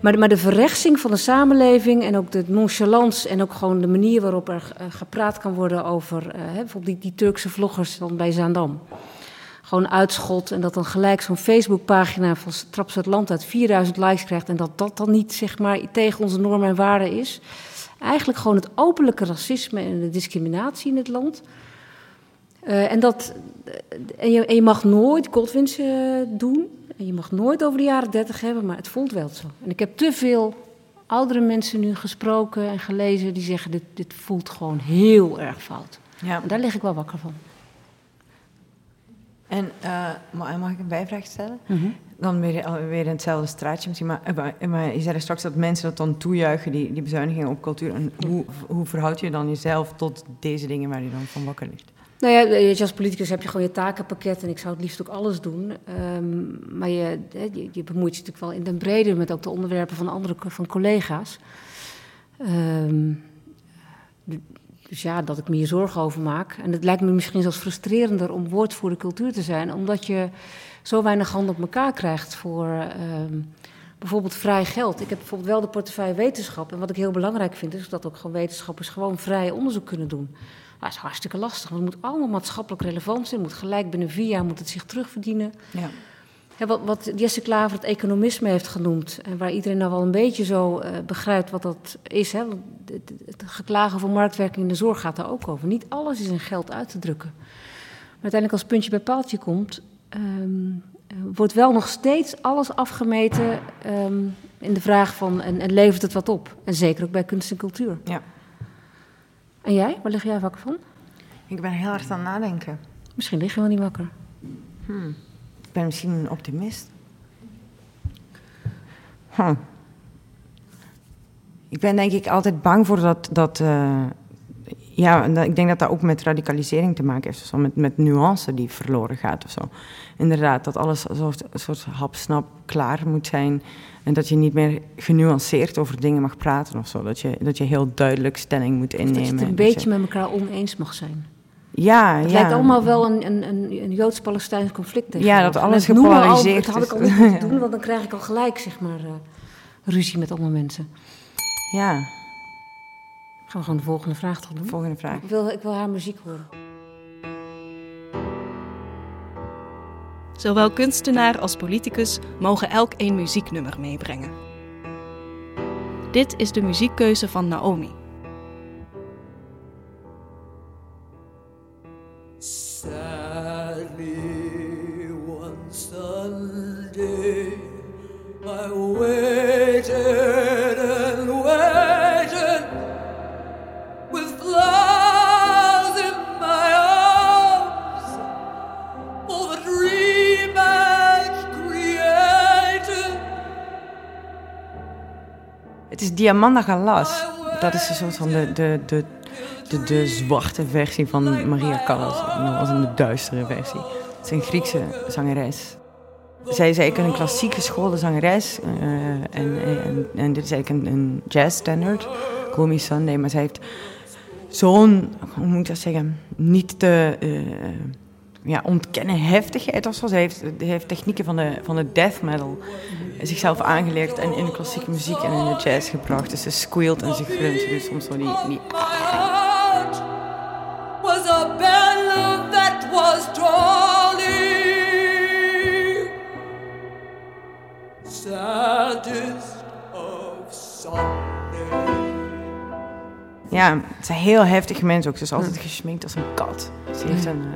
maar, 0.00 0.18
maar 0.18 0.28
de 0.28 0.36
verrechtsing 0.36 1.00
van 1.00 1.10
de 1.10 1.16
samenleving 1.16 2.02
en 2.02 2.16
ook 2.16 2.32
de 2.32 2.44
nonchalance 2.46 3.28
en 3.28 3.42
ook 3.42 3.52
gewoon 3.52 3.80
de 3.80 3.86
manier 3.86 4.20
waarop 4.20 4.48
er 4.48 4.72
eh, 4.76 4.86
gepraat 4.88 5.38
kan 5.38 5.54
worden 5.54 5.84
over 5.84 6.28
eh, 6.28 6.40
hè, 6.44 6.60
bijvoorbeeld 6.60 7.02
die, 7.02 7.14
Turkse 7.14 7.48
vloggers 7.48 7.98
dan 7.98 8.16
bij 8.16 8.30
Zaandam. 8.30 8.80
Gewoon 9.62 9.88
uitschot 9.88 10.50
en 10.50 10.60
dat 10.60 10.74
dan 10.74 10.84
gelijk 10.84 11.20
zo'n 11.20 11.36
Facebookpagina 11.36 12.34
van 12.34 12.52
Traps 12.70 12.94
het 12.94 13.06
Land 13.06 13.30
uit 13.30 13.44
4000 13.44 13.96
likes 13.96 14.24
krijgt 14.24 14.48
en 14.48 14.56
dat 14.56 14.78
dat 14.78 14.96
dan 14.96 15.10
niet 15.10 15.32
zeg 15.32 15.58
maar 15.58 15.80
tegen 15.92 16.24
onze 16.24 16.40
normen 16.40 16.68
en 16.68 16.74
waarden 16.74 17.10
is. 17.10 17.40
Eigenlijk 18.00 18.38
gewoon 18.38 18.56
het 18.56 18.68
openlijke 18.74 19.24
racisme 19.24 19.80
en 19.80 20.00
de 20.00 20.10
discriminatie 20.10 20.90
in 20.90 20.96
het 20.96 21.08
land. 21.08 21.42
Eh, 22.60 22.92
en, 22.92 23.00
dat, 23.00 23.34
en, 24.18 24.32
je, 24.32 24.62
mag 24.62 24.84
nooit 24.84 25.28
Godwins 25.30 25.78
doen. 26.28 26.85
En 26.98 27.06
je 27.06 27.12
mag 27.12 27.30
nooit 27.30 27.64
over 27.64 27.78
de 27.78 27.84
jaren 27.84 28.10
30 28.10 28.40
hebben, 28.40 28.66
maar 28.66 28.76
het 28.76 28.88
voelt 28.88 29.12
wel 29.12 29.28
zo. 29.28 29.46
En 29.64 29.70
ik 29.70 29.78
heb 29.78 29.96
te 29.96 30.12
veel 30.12 30.54
oudere 31.06 31.40
mensen 31.40 31.80
nu 31.80 31.94
gesproken 31.94 32.68
en 32.68 32.78
gelezen 32.78 33.34
die 33.34 33.42
zeggen: 33.42 33.70
dit, 33.70 33.82
dit 33.94 34.14
voelt 34.14 34.48
gewoon 34.50 34.78
heel 34.78 35.40
erg 35.40 35.62
fout. 35.62 35.98
Ja. 36.22 36.42
En 36.42 36.48
daar 36.48 36.58
lig 36.58 36.74
ik 36.74 36.82
wel 36.82 36.94
wakker 36.94 37.18
van. 37.18 37.32
En 39.48 39.70
eh, 39.80 40.10
ma- 40.30 40.56
mag 40.56 40.70
ik 40.70 40.78
een 40.78 40.88
bijvraag 40.88 41.24
stellen? 41.26 41.58
Dan 42.18 42.40
weer, 42.40 42.64
al- 42.64 42.82
weer 42.82 43.04
in 43.04 43.08
hetzelfde 43.10 43.46
straatje 43.46 43.86
misschien. 43.88 44.08
Maar, 44.08 44.20
eh, 44.58 44.68
maar- 44.68 44.94
je 44.94 45.00
zei 45.00 45.14
er 45.14 45.20
straks 45.20 45.42
dat 45.42 45.54
mensen 45.54 45.88
dat 45.88 45.96
dan 45.96 46.16
toejuichen, 46.16 46.72
die, 46.72 46.92
die 46.92 47.02
bezuinigingen 47.02 47.48
op 47.48 47.62
cultuur. 47.62 47.94
En 47.94 48.12
hoe, 48.26 48.44
hoe 48.66 48.86
verhoud 48.86 49.20
je 49.20 49.30
dan 49.30 49.48
jezelf 49.48 49.92
tot 49.92 50.24
deze 50.40 50.66
dingen 50.66 50.90
waar 50.90 51.02
je 51.02 51.10
dan 51.10 51.20
van 51.20 51.44
wakker 51.44 51.66
ligt? 51.66 51.90
Nou 52.18 52.32
ja, 52.32 52.40
je, 52.40 52.80
als 52.80 52.92
politicus 52.92 53.28
heb 53.28 53.42
je 53.42 53.48
gewoon 53.48 53.66
je 53.66 53.72
takenpakket 53.72 54.42
en 54.42 54.48
ik 54.48 54.58
zou 54.58 54.74
het 54.74 54.82
liefst 54.82 55.00
ook 55.00 55.08
alles 55.08 55.40
doen. 55.40 55.72
Ehm, 55.84 56.78
maar 56.78 56.88
je, 56.88 57.18
je, 57.72 57.84
bemoeit 57.84 58.16
je 58.16 58.22
natuurlijk 58.22 58.38
wel 58.38 58.52
in 58.52 58.62
den 58.62 58.76
brede 58.76 59.14
met 59.14 59.32
ook 59.32 59.42
de 59.42 59.50
onderwerpen 59.50 59.96
van 59.96 60.08
andere 60.08 60.34
van 60.38 60.66
collega's. 60.66 61.38
Ehm, 62.38 63.12
dus 64.88 65.02
ja, 65.02 65.22
dat 65.22 65.38
ik 65.38 65.48
me 65.48 65.56
hier 65.56 65.66
zorgen 65.66 66.00
over 66.00 66.20
maak. 66.20 66.58
En 66.62 66.72
het 66.72 66.84
lijkt 66.84 67.02
me 67.02 67.10
misschien 67.10 67.42
zelfs 67.42 67.56
frustrerender 67.56 68.32
om 68.32 68.48
woordvoerder 68.48 68.98
cultuur 68.98 69.32
te 69.32 69.42
zijn, 69.42 69.74
omdat 69.74 70.06
je 70.06 70.28
zo 70.82 71.02
weinig 71.02 71.30
handen 71.30 71.54
op 71.54 71.60
elkaar 71.60 71.92
krijgt 71.92 72.34
voor 72.34 72.66
ehm, 72.68 73.40
bijvoorbeeld 73.98 74.34
vrij 74.34 74.64
geld. 74.64 75.00
Ik 75.00 75.08
heb 75.08 75.18
bijvoorbeeld 75.18 75.50
wel 75.50 75.60
de 75.60 75.68
portefeuille 75.68 76.14
wetenschap. 76.14 76.72
En 76.72 76.78
wat 76.78 76.90
ik 76.90 76.96
heel 76.96 77.10
belangrijk 77.10 77.54
vind, 77.54 77.74
is 77.74 77.88
dat 77.88 78.06
ook 78.06 78.16
gewoon 78.16 78.36
wetenschappers 78.36 78.88
gewoon 78.88 79.18
vrij 79.18 79.50
onderzoek 79.50 79.86
kunnen 79.86 80.08
doen. 80.08 80.34
Dat 80.80 80.90
is 80.90 80.96
hartstikke 80.96 81.36
lastig, 81.36 81.70
want 81.70 81.82
het 81.82 81.94
moet 81.94 82.04
allemaal 82.04 82.28
maatschappelijk 82.28 82.82
relevant 82.82 83.28
zijn. 83.28 83.40
Het 83.40 83.50
moet 83.50 83.58
gelijk 83.58 83.90
binnen 83.90 84.10
vier 84.10 84.28
jaar 84.28 84.44
moet 84.44 84.58
het 84.58 84.68
zich 84.68 84.84
terugverdienen. 84.84 85.52
Ja. 85.70 85.88
Ja, 86.56 86.66
wat, 86.66 86.80
wat 86.84 87.10
Jesse 87.16 87.40
Klaver 87.40 87.76
het 87.76 87.86
economisme 87.86 88.48
heeft 88.48 88.68
genoemd, 88.68 89.20
en 89.22 89.38
waar 89.38 89.52
iedereen 89.52 89.78
nou 89.78 89.90
wel 89.90 90.02
een 90.02 90.10
beetje 90.10 90.44
zo 90.44 90.78
eh, 90.78 90.90
begrijpt 91.06 91.50
wat 91.50 91.62
dat 91.62 91.98
is. 92.02 92.32
Hè? 92.32 92.46
Want 92.46 92.60
het, 93.26 93.42
geklagen 93.44 93.96
over 93.96 94.08
marktwerking 94.08 94.62
in 94.62 94.68
de 94.68 94.74
zorg 94.74 95.00
gaat 95.00 95.16
daar 95.16 95.30
ook 95.30 95.48
over. 95.48 95.68
Niet 95.68 95.86
alles 95.88 96.20
is 96.20 96.26
in 96.26 96.40
geld 96.40 96.72
uit 96.72 96.88
te 96.88 96.98
drukken. 96.98 97.32
Maar 97.36 98.32
uiteindelijk 98.32 98.52
als 98.52 98.64
puntje 98.64 98.90
bij 98.90 99.00
paaltje 99.00 99.38
komt, 99.38 99.82
ehm, 100.08 100.22
eh, 101.06 101.16
wordt 101.34 101.52
wel 101.52 101.72
nog 101.72 101.88
steeds 101.88 102.42
alles 102.42 102.74
afgemeten 102.74 103.58
ehm, 103.82 104.24
in 104.58 104.74
de 104.74 104.80
vraag 104.80 105.14
van, 105.14 105.40
en, 105.40 105.60
en 105.60 105.72
levert 105.72 106.02
het 106.02 106.12
wat 106.12 106.28
op? 106.28 106.56
En 106.64 106.74
zeker 106.74 107.04
ook 107.04 107.10
bij 107.10 107.24
kunst 107.24 107.50
en 107.50 107.56
cultuur. 107.56 107.98
Ja. 108.04 108.22
En 109.66 109.74
jij, 109.74 109.98
waar 110.02 110.12
lig 110.12 110.22
jij 110.22 110.40
wakker 110.40 110.60
van? 110.60 110.76
Ik 111.46 111.60
ben 111.60 111.70
heel 111.70 111.88
hard 111.88 112.10
aan 112.10 112.18
het 112.18 112.28
nadenken. 112.28 112.78
Misschien 113.14 113.38
lig 113.38 113.54
je 113.54 113.60
wel 113.60 113.68
niet 113.68 113.78
wakker. 113.78 114.08
Ik 115.62 115.72
ben 115.72 115.84
misschien 115.84 116.10
een 116.10 116.30
optimist. 116.30 116.90
Ik 121.68 121.80
ben 121.80 121.96
denk 121.96 122.12
ik 122.12 122.26
altijd 122.26 122.62
bang 122.62 122.86
voor 122.86 123.00
dat... 123.00 123.28
dat 123.32 123.60
eh, 123.60 124.04
ja, 124.96 125.22
en 125.22 125.34
dat- 125.34 125.44
ik 125.44 125.56
denk 125.56 125.68
dat 125.68 125.78
dat 125.78 125.88
ook 125.88 126.02
met 126.02 126.22
radicalisering 126.22 126.96
te 126.96 127.02
maken 127.02 127.30
heeft. 127.30 127.42
of 127.42 127.48
Zo, 127.48 127.56
met, 127.56 127.76
met 127.76 127.96
nuance 127.98 128.54
die 128.54 128.70
verloren 128.70 129.16
gaat 129.16 129.44
of 129.44 129.50
zo. 129.50 129.60
Inderdaad, 130.16 130.64
dat 130.64 130.76
alles 130.76 131.08
een 131.08 131.16
soort, 131.16 131.42
een 131.50 131.58
soort 131.60 131.84
hapsnap 131.84 132.44
klaar 132.64 133.02
moet 133.06 133.26
zijn. 133.26 133.62
En 134.02 134.14
dat 134.14 134.28
je 134.28 134.36
niet 134.36 134.52
meer 134.52 134.80
genuanceerd 134.96 135.78
over 135.78 136.00
dingen 136.00 136.22
mag 136.22 136.36
praten 136.36 136.78
of 136.78 136.88
zo. 136.88 137.02
Dat 137.02 137.20
je, 137.20 137.36
dat 137.40 137.58
je 137.58 137.64
heel 137.64 137.90
duidelijk 137.94 138.36
stelling 138.36 138.76
moet 138.78 138.94
innemen. 138.94 139.14
Dat 139.14 139.26
je 139.26 139.32
het 139.32 139.40
een 139.40 139.46
Dat 139.46 139.56
beetje 139.56 139.80
je- 139.90 139.98
met 139.98 140.00
elkaar 140.14 140.30
oneens 140.32 140.76
mag 140.76 140.94
zijn. 140.94 141.26
Ja, 141.70 142.16
Het 142.16 142.26
ja. 142.30 142.32
lijkt 142.32 142.52
allemaal 142.52 142.84
wel 142.84 143.06
een, 143.06 143.26
een, 143.26 143.48
een, 143.48 143.82
een 143.82 143.92
Joods-Palestijns 143.92 144.72
conflict 144.72 145.10
tegen. 145.10 145.26
Ja, 145.26 145.42
dat 145.42 145.56
alles 145.56 145.88
al- 145.88 145.94
gepolariseerd 145.94 146.64
Dat 146.66 146.74
had 146.74 146.84
ik 146.84 146.92
al 146.92 147.00
niet 147.00 147.18
moeten 147.18 147.40
doen, 147.48 147.58
want 147.58 147.70
dan 147.70 147.80
krijg 147.80 148.02
ik 148.04 148.12
al 148.12 148.18
gelijk, 148.18 148.58
zeg 148.58 148.80
maar, 148.80 148.98
eh, 148.98 149.10
ruzie 149.84 150.18
met 150.18 150.30
allemaal 150.30 150.50
mensen. 150.50 150.88
Ja, 151.72 151.98
Gaan 153.46 153.60
we 153.60 153.62
gewoon 153.62 153.76
de 153.76 153.82
volgende 153.82 154.14
vraag 154.14 154.40
toch 154.40 154.52
doen? 154.52 154.66
volgende 154.66 154.96
vraag. 154.96 155.22
Ik 155.22 155.28
wil, 155.28 155.48
ik 155.48 155.62
wil 155.62 155.74
haar 155.74 155.90
muziek 155.90 156.18
horen. 156.24 156.46
Zowel 160.36 160.70
kunstenaar 160.70 161.38
als 161.40 161.56
politicus 161.56 162.18
mogen 162.40 162.70
elk 162.70 162.92
één 162.92 163.14
muzieknummer 163.14 163.80
meebrengen. 163.80 164.30
Dit 166.10 166.34
is 166.36 166.52
de 166.52 166.62
muziekkeuze 166.62 167.28
van 167.28 167.48
Naomi. 167.48 167.90
Sadly, 172.38 174.12
one 175.26 175.56
Sunday, 175.70 177.52
I 178.44 178.68
waited 178.72 180.35
Diamanda 196.14 196.62
Galas. 196.62 197.24
Dat 197.60 197.74
is 197.74 197.88
een 197.88 197.94
soort 197.94 198.16
van 198.16 198.28
de, 198.28 198.52
de, 198.52 198.80
de, 199.68 199.82
de, 199.84 200.06
zwarte 200.06 200.66
versie 200.66 201.06
van 201.06 201.48
Maria 201.48 201.82
Callas. 201.84 202.20
als 202.58 202.68
een 202.68 202.80
de 202.80 202.94
duistere 202.94 203.46
versie. 203.46 203.80
Het 204.16 204.24
is 204.24 204.30
een 204.30 204.40
Griekse 204.40 204.82
zangeres. 205.08 205.76
Zij 206.44 206.70
is 206.70 206.78
eigenlijk 206.78 207.08
een 207.08 207.14
klassiek 207.14 207.54
geschoolde 207.54 207.96
zangeres. 207.96 208.58
Uh, 208.60 208.70
en, 209.10 209.62
en, 209.64 210.06
en, 210.16 210.32
dit 210.32 210.44
is 210.44 210.50
eigenlijk 210.50 210.86
een, 210.86 210.92
een 210.92 211.22
jazz 211.28 211.56
standard. 211.56 212.08
Me 212.56 212.78
Sunday. 212.78 213.16
Maar 213.16 213.30
zij 213.30 213.40
heeft 213.40 213.60
zo'n, 214.48 215.12
hoe 215.34 215.46
moet 215.46 215.58
ik 215.58 215.66
dat 215.66 215.78
zeggen, 215.78 216.20
niet 216.36 216.78
te 216.78 217.16
uh, 217.20 217.40
ja, 218.46 218.60
ontkennen 218.64 219.20
heftigheid 219.20 219.86
of 219.86 219.94
zo. 219.94 220.06
Zij 220.06 220.18
heeft, 220.18 220.42
heeft 220.58 220.88
technieken 220.88 221.24
van 221.24 221.36
de, 221.36 221.58
van 221.62 221.76
de 221.76 221.92
death 221.92 222.22
metal 222.22 222.58
zichzelf 223.22 223.60
aangeleerd 223.60 224.18
en 224.18 224.36
in 224.36 224.44
de 224.44 224.52
klassieke 224.52 224.90
muziek 224.90 225.18
en 225.18 225.32
in 225.32 225.44
de 225.44 225.60
jazz 225.64 225.90
gebracht. 225.90 226.30
Dus 226.30 226.42
ze 226.42 226.50
squealt 226.50 227.02
en 227.02 227.14
ze 227.14 227.24
grunt. 227.24 227.60
Ze 227.60 227.68
doet 227.68 227.82
soms 227.82 228.04
zo 228.04 228.16
die... 228.16 228.48
die 228.48 228.60
was 231.02 231.28
a 231.28 231.56
bell 231.56 232.50
that 232.50 232.88
was 232.92 233.32
drawing 233.32 234.76
Saddest 238.02 239.64
of 239.92 240.54
Sunday 240.54 241.26
Ja, 243.50 243.80
het 243.96 244.06
zijn 244.06 244.18
heel 244.18 244.44
heftige 244.44 244.84
mensen 244.84 245.10
ook. 245.10 245.16
Ze 245.16 245.22
is 245.22 245.32
altijd 245.32 245.56
gesminkt 245.56 246.04
als 246.04 246.14
een 246.14 246.34
kat. 246.34 246.70
Ze 246.98 247.06
heeft 247.06 247.24
een... 247.24 247.54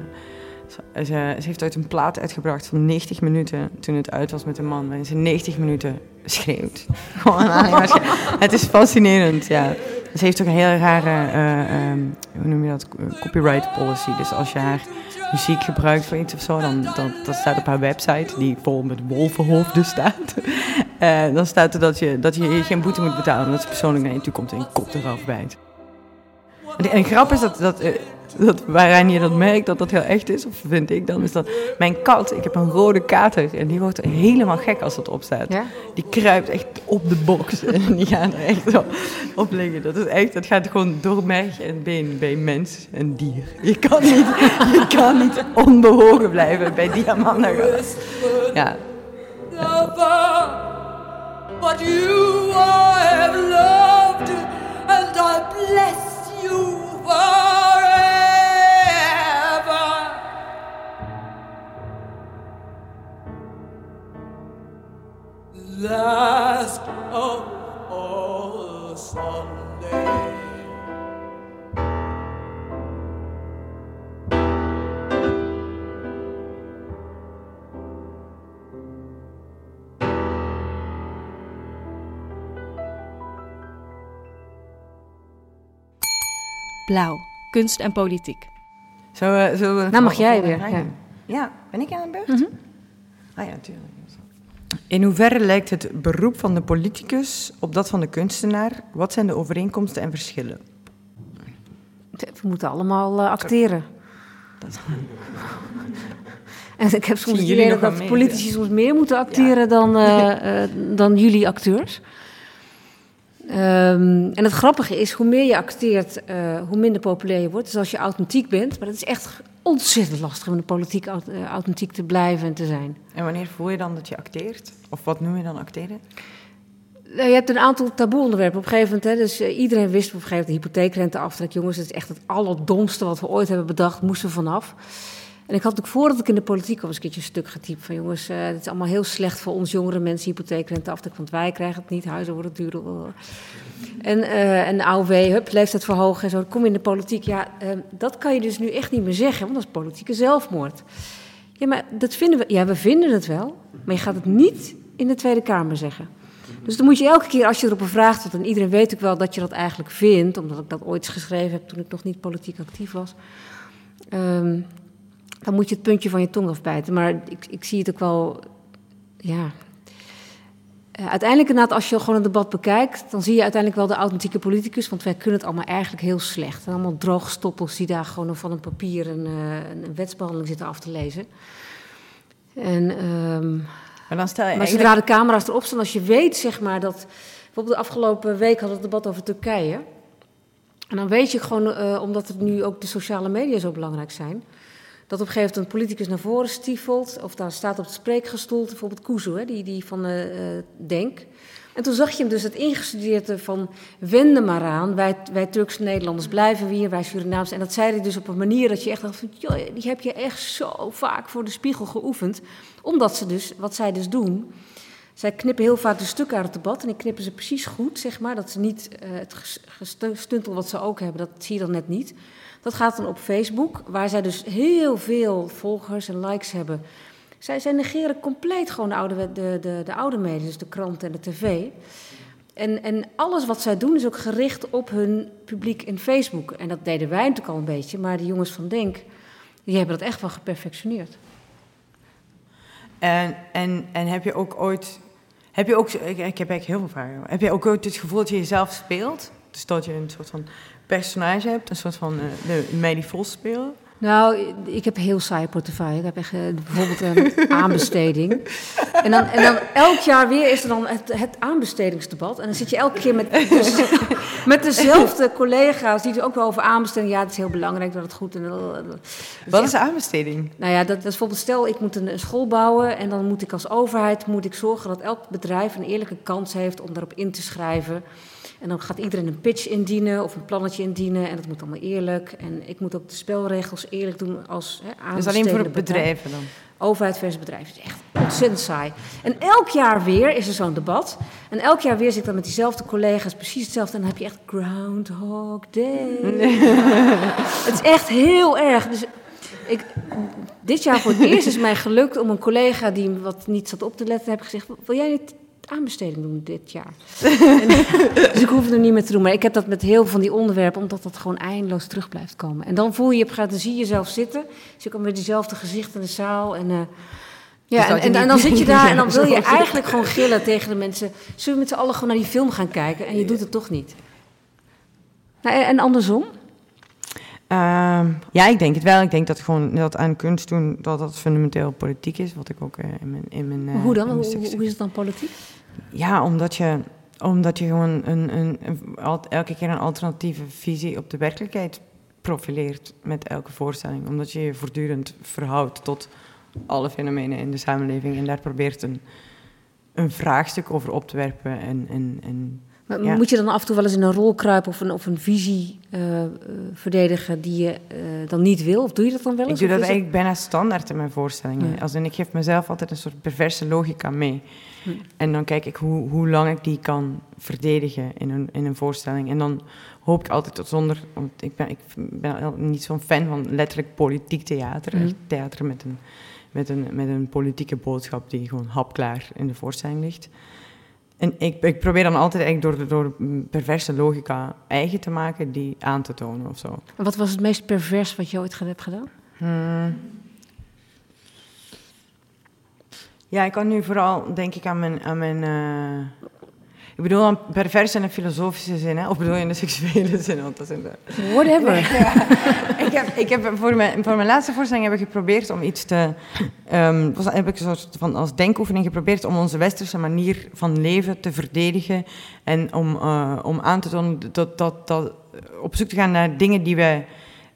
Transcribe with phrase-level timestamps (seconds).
[0.94, 4.58] Ze, ze, heeft uit een plaat uitgebracht van 90 minuten toen het uit was met
[4.58, 4.86] een man.
[4.86, 6.86] Waarin ze 90 minuten schreeuwt.
[8.44, 9.74] het is fascinerend, ja.
[10.14, 12.86] Ze heeft ook een heel rare, uh, um, hoe noem je dat,
[13.20, 14.16] copyright policy.
[14.16, 14.80] Dus als je haar
[15.32, 16.82] muziek gebruikt voor iets of zo, dan
[17.24, 20.34] dan staat op haar website, die vol met wolvenhoofden staat.
[21.00, 24.04] uh, dan staat er dat je, dat je geen boete moet betalen, omdat ze persoonlijk
[24.04, 25.56] naar je toe komt en je kop eraf bijt.
[26.76, 27.82] En, en grap is dat, dat
[28.36, 31.32] dat, waaraan je dat merkt dat dat heel echt is, of vind ik dan, is
[31.32, 35.08] dat mijn kat, ik heb een rode kater en die wordt helemaal gek als dat
[35.08, 35.52] opstaat.
[35.52, 35.64] Ja?
[35.94, 38.84] Die kruipt echt op de box en die gaat er echt zo
[39.34, 39.82] op liggen.
[39.82, 43.44] Dat is echt, dat gaat gewoon door merg en been bij mens en dier.
[43.62, 44.26] Je kan niet,
[44.72, 47.04] je kan niet onbewogen blijven bij die
[48.54, 48.76] Ja.
[51.60, 54.30] But you have loved
[54.88, 56.80] and I bless you
[65.80, 67.40] last of
[67.90, 70.38] all Sunday.
[86.86, 87.18] Blauw,
[87.50, 88.48] kunst en politiek.
[89.12, 90.68] Zo, uh, zo, nou mag jij weer.
[90.68, 90.84] Ja.
[91.26, 91.52] ja.
[91.70, 92.28] ben ik aan de beurt?
[92.28, 92.58] Mm -hmm.
[93.34, 93.90] Ah ja, natuurlijk.
[94.86, 98.72] In hoeverre lijkt het beroep van de politicus op dat van de kunstenaar?
[98.92, 100.60] Wat zijn de overeenkomsten en verschillen?
[102.10, 103.84] We moeten allemaal uh, acteren.
[106.76, 110.62] en ik heb soms het idee dat politici soms meer moeten acteren dan, uh, uh,
[110.98, 112.00] dan jullie acteurs.
[113.50, 113.56] Um,
[114.32, 116.20] en het grappige is, hoe meer je acteert,
[116.68, 117.66] hoe minder populair je wordt.
[117.66, 121.06] Dus als je authentiek bent, maar dat is echt ontzettend lastig om in de politiek
[121.06, 122.96] eh, authentiek te blijven en te zijn.
[123.14, 124.72] En wanneer voel je dan dat je acteert?
[124.90, 126.00] Of wat noem je dan acteren?
[127.14, 129.18] Nou, je hebt een aantal taboe-onderwerpen op een gegeven moment.
[129.18, 131.52] Hè, dus uh, iedereen wist op een gegeven moment de hypotheekrenteaftrek.
[131.52, 134.02] Jongens, dat is echt het allerdomste wat we ooit hebben bedacht.
[134.02, 134.74] Moesten vanaf.
[135.50, 137.48] En ik had natuurlijk voordat ik in de politiek kwam eens een keertje een stuk
[137.48, 137.84] getypt.
[137.84, 140.26] Van jongens, uh, dit is allemaal heel slecht voor ons jongere mensen.
[140.26, 142.04] Hypotheekrenteaftrek, want wij krijgen het niet.
[142.04, 142.82] Huizen worden duurder.
[144.00, 146.44] En, uh, en de AOW, hup, leeftijd verhogen en zo.
[146.48, 147.22] Kom in de politiek.
[147.22, 150.14] Ja, uh, dat kan je dus nu echt niet meer zeggen, want dat is politieke
[150.14, 150.82] zelfmoord.
[151.52, 154.74] Ja, maar dat vinden we, ja, we vinden het wel, maar je gaat het niet
[154.96, 156.08] in de Tweede Kamer zeggen.
[156.64, 159.16] Dus dan moet je elke keer als je erop vraagt, en iedereen weet ook wel
[159.16, 162.20] dat je dat eigenlijk vindt, omdat ik dat ooit geschreven heb toen ik nog niet
[162.20, 163.14] politiek actief was.
[164.14, 164.66] Um,
[165.40, 166.92] dan moet je het puntje van je tong afbijten.
[166.92, 168.40] Maar ik, ik zie het ook wel,
[169.16, 169.50] ja,
[171.00, 174.00] uh, uiteindelijk inderdaad, als je gewoon een debat bekijkt, dan zie je uiteindelijk wel de
[174.00, 176.66] authentieke politicus, want wij kunnen het allemaal eigenlijk heel slecht.
[176.66, 180.80] En allemaal droogstoppels die daar gewoon van een papier een, uh, een wetsbehandeling zitten af
[180.80, 181.24] te lezen.
[182.54, 183.66] En, um,
[184.08, 186.80] maar, dan stel je maar zodra de camera's erop staan, als je weet zeg maar
[186.80, 187.06] dat...
[187.44, 189.80] Bijvoorbeeld de afgelopen week hadden we het debat over Turkije.
[190.88, 194.10] En dan weet je gewoon, uh, omdat het nu ook de sociale media zo belangrijk
[194.10, 194.42] zijn
[195.10, 197.18] dat op een gegeven moment een politicus naar voren stiefelt.
[197.22, 200.22] Of daar staat op het spreekgestoel, bijvoorbeeld Kuzu, hè, die, die van uh,
[200.76, 201.26] Denk.
[201.74, 204.94] En toen zag je hem dus het ingestudeerde van wende maar aan.
[204.94, 207.50] Wij, wij Turkse Nederlanders blijven hier, wij Surinaams.
[207.50, 209.22] En dat zei hij dus op een manier dat je echt dacht.
[209.30, 212.40] Joh, die heb je echt zo vaak voor de spiegel geoefend.
[212.82, 214.52] Omdat ze dus, wat zij dus doen...
[215.14, 217.98] Zij knippen heel vaak de stukken uit het debat en die knippen ze precies goed,
[217.98, 218.34] zeg maar.
[218.34, 219.34] Dat ze niet uh, het
[219.98, 222.14] gestuntel wat ze ook hebben, dat zie je dan net niet.
[222.62, 226.82] Dat gaat dan op Facebook, waar zij dus heel veel volgers en likes hebben.
[227.38, 231.02] Zij, zij negeren compleet gewoon de oude, de, de, de oude media, dus de krant
[231.02, 231.64] en de tv.
[232.54, 236.50] En, en alles wat zij doen is ook gericht op hun publiek in Facebook.
[236.50, 239.02] En dat deden wij natuurlijk al een beetje, maar de jongens van Denk,
[239.64, 241.18] die hebben dat echt wel geperfectioneerd.
[242.98, 245.00] En, en, en heb je ook ooit
[245.52, 247.22] Heb je ook, ik, ik heb eigenlijk heel veel vragen.
[247.26, 249.30] Heb je ook ooit het gevoel dat je jezelf speelt?
[249.50, 250.46] Dus dat je een soort van
[250.96, 253.74] personage hebt, een soort van uh, de Meili Vos spelen?
[254.00, 255.98] Nou, ik heb heel saai portefeuille.
[255.98, 258.48] Ik heb echt uh, bijvoorbeeld een aanbesteding.
[259.02, 262.38] En dan, en dan elk jaar weer is er dan het, het aanbestedingsdebat.
[262.38, 263.74] En dan zit je elke keer met, dus,
[264.46, 267.12] met dezelfde collega's die er ook wel over aanbesteding.
[267.12, 269.00] Ja, het is heel belangrijk dat het goed en.
[269.46, 270.50] Wat is aanbesteding?
[270.56, 273.24] Nou ja, dat, dat is bijvoorbeeld stel ik moet een, een, school bouwen en dan
[273.24, 276.92] moet ik als overheid moet ik zorgen dat elk bedrijf een eerlijke kans heeft om
[276.92, 278.02] daarop in te schrijven.
[278.60, 281.28] En dan gaat iedereen een pitch indienen of een plannetje indienen.
[281.28, 282.34] En dat moet allemaal eerlijk.
[282.38, 286.40] En ik moet ook de spelregels eerlijk doen als hè, Dus alleen voor bedrijven dan?
[286.78, 287.68] Overheid versus bedrijf.
[287.68, 288.92] Het is echt ontzettend saai.
[289.22, 291.18] En elk jaar weer is er zo'n debat.
[291.48, 293.94] En elk jaar weer zit ik dan met diezelfde collega's precies hetzelfde.
[293.96, 296.18] En dan heb je echt Groundhog Day.
[297.66, 298.88] het is echt heel erg.
[298.88, 299.04] Dus
[299.66, 299.84] ik,
[300.60, 303.82] dit jaar voor het eerst is mij gelukt om een collega die wat niet zat
[303.82, 305.34] op te letten, heb gezegd: Wil jij niet
[305.70, 306.92] aanbesteding doen dit jaar.
[307.62, 307.68] en,
[308.32, 309.22] dus ik hoef het er niet meer te doen.
[309.22, 312.08] Maar ik heb dat met heel veel van die onderwerpen, omdat dat gewoon eindeloos terug
[312.08, 312.66] blijft komen.
[312.66, 314.44] En dan voel je, je dan zie je jezelf zitten.
[314.74, 316.56] Dus je komt met diezelfde gezicht in de zaal.
[316.56, 316.80] En, uh,
[317.66, 320.42] ja, en, en, en, dan zit je daar en dan wil je eigenlijk gewoon gillen
[320.42, 321.12] tegen de mensen.
[321.34, 323.06] Zullen we met z'n allen gewoon naar die film gaan kijken?
[323.06, 323.94] En je doet het toch niet.
[325.42, 326.24] Nou, en andersom?
[327.52, 329.02] Uh, ja, ik denk het wel.
[329.02, 332.56] Ik denk dat gewoon dat aan kunst doen dat dat fundamenteel politiek is, wat ik
[332.60, 333.76] ook uh, in mijn in mijn.
[333.76, 334.10] Uh, hoe dan?
[334.10, 335.30] Hoe, hoe, is het dan politiek?
[335.88, 336.80] Ja, omdat je,
[337.18, 338.58] omdat je gewoon een, een,
[339.28, 341.80] elke keer een alternatieve visie op de werkelijkheid
[342.20, 344.08] profileert met elke voorstelling.
[344.08, 346.08] Omdat je je voortdurend verhoudt tot
[346.66, 349.00] alle fenomenen in de samenleving en daar probeert een,
[349.94, 352.62] een vraagstuk over op te werpen en, en, en
[352.98, 354.90] maar moet je dan af en toe wel eens in een rol kruipen of een,
[354.90, 356.00] of een visie uh,
[356.72, 358.82] verdedigen die je uh, dan niet wil?
[358.82, 359.60] Of doe je dat dan wel eens?
[359.60, 361.70] Ik doe dat eigenlijk bijna standaard in mijn voorstellingen.
[361.70, 361.80] Ja.
[361.80, 364.42] Als in, ik geef mezelf altijd een soort perverse logica mee.
[364.82, 364.90] Hm.
[365.16, 368.76] En dan kijk ik hoe, hoe lang ik die kan verdedigen in een, in een
[368.76, 369.30] voorstelling.
[369.30, 369.62] En dan
[370.00, 371.02] hoop ik altijd tot zonder...
[371.12, 374.96] Want ik ben, ik ben niet zo'n fan van letterlijk politiek theater.
[374.96, 375.10] Hm.
[375.26, 375.98] Theater met een,
[376.50, 380.28] met, een, met een politieke boodschap die gewoon hapklaar in de voorstelling ligt.
[381.20, 383.14] En ik, ik, probeer dan altijd eigenlijk door, door
[383.50, 386.68] perverse logica eigen te maken, die aan te tonen of zo.
[386.96, 389.08] En wat was het meest pervers wat je ooit hebt gedaan?
[389.36, 389.98] Hmm.
[393.28, 396.06] Ja, ik kan nu vooral, denk ik, aan mijn, aan mijn uh,
[397.00, 399.08] ik bedoel dan pervers in een filosofische zin, hè?
[399.08, 400.42] of bedoel je in de seksuele zin?
[400.42, 400.90] Want dat is de...
[401.34, 401.78] Whatever.
[402.86, 405.84] ik heb, ik heb voor, mijn, voor mijn laatste voorstelling heb ik geprobeerd om iets
[405.84, 406.14] te...
[406.72, 410.80] Um, was, heb ik een soort van als denkoefening geprobeerd om onze westerse manier van
[410.80, 412.04] leven te verdedigen.
[412.44, 415.12] En om, uh, om aan te tonen dat, dat, dat
[415.62, 417.02] op zoek te gaan naar dingen die we,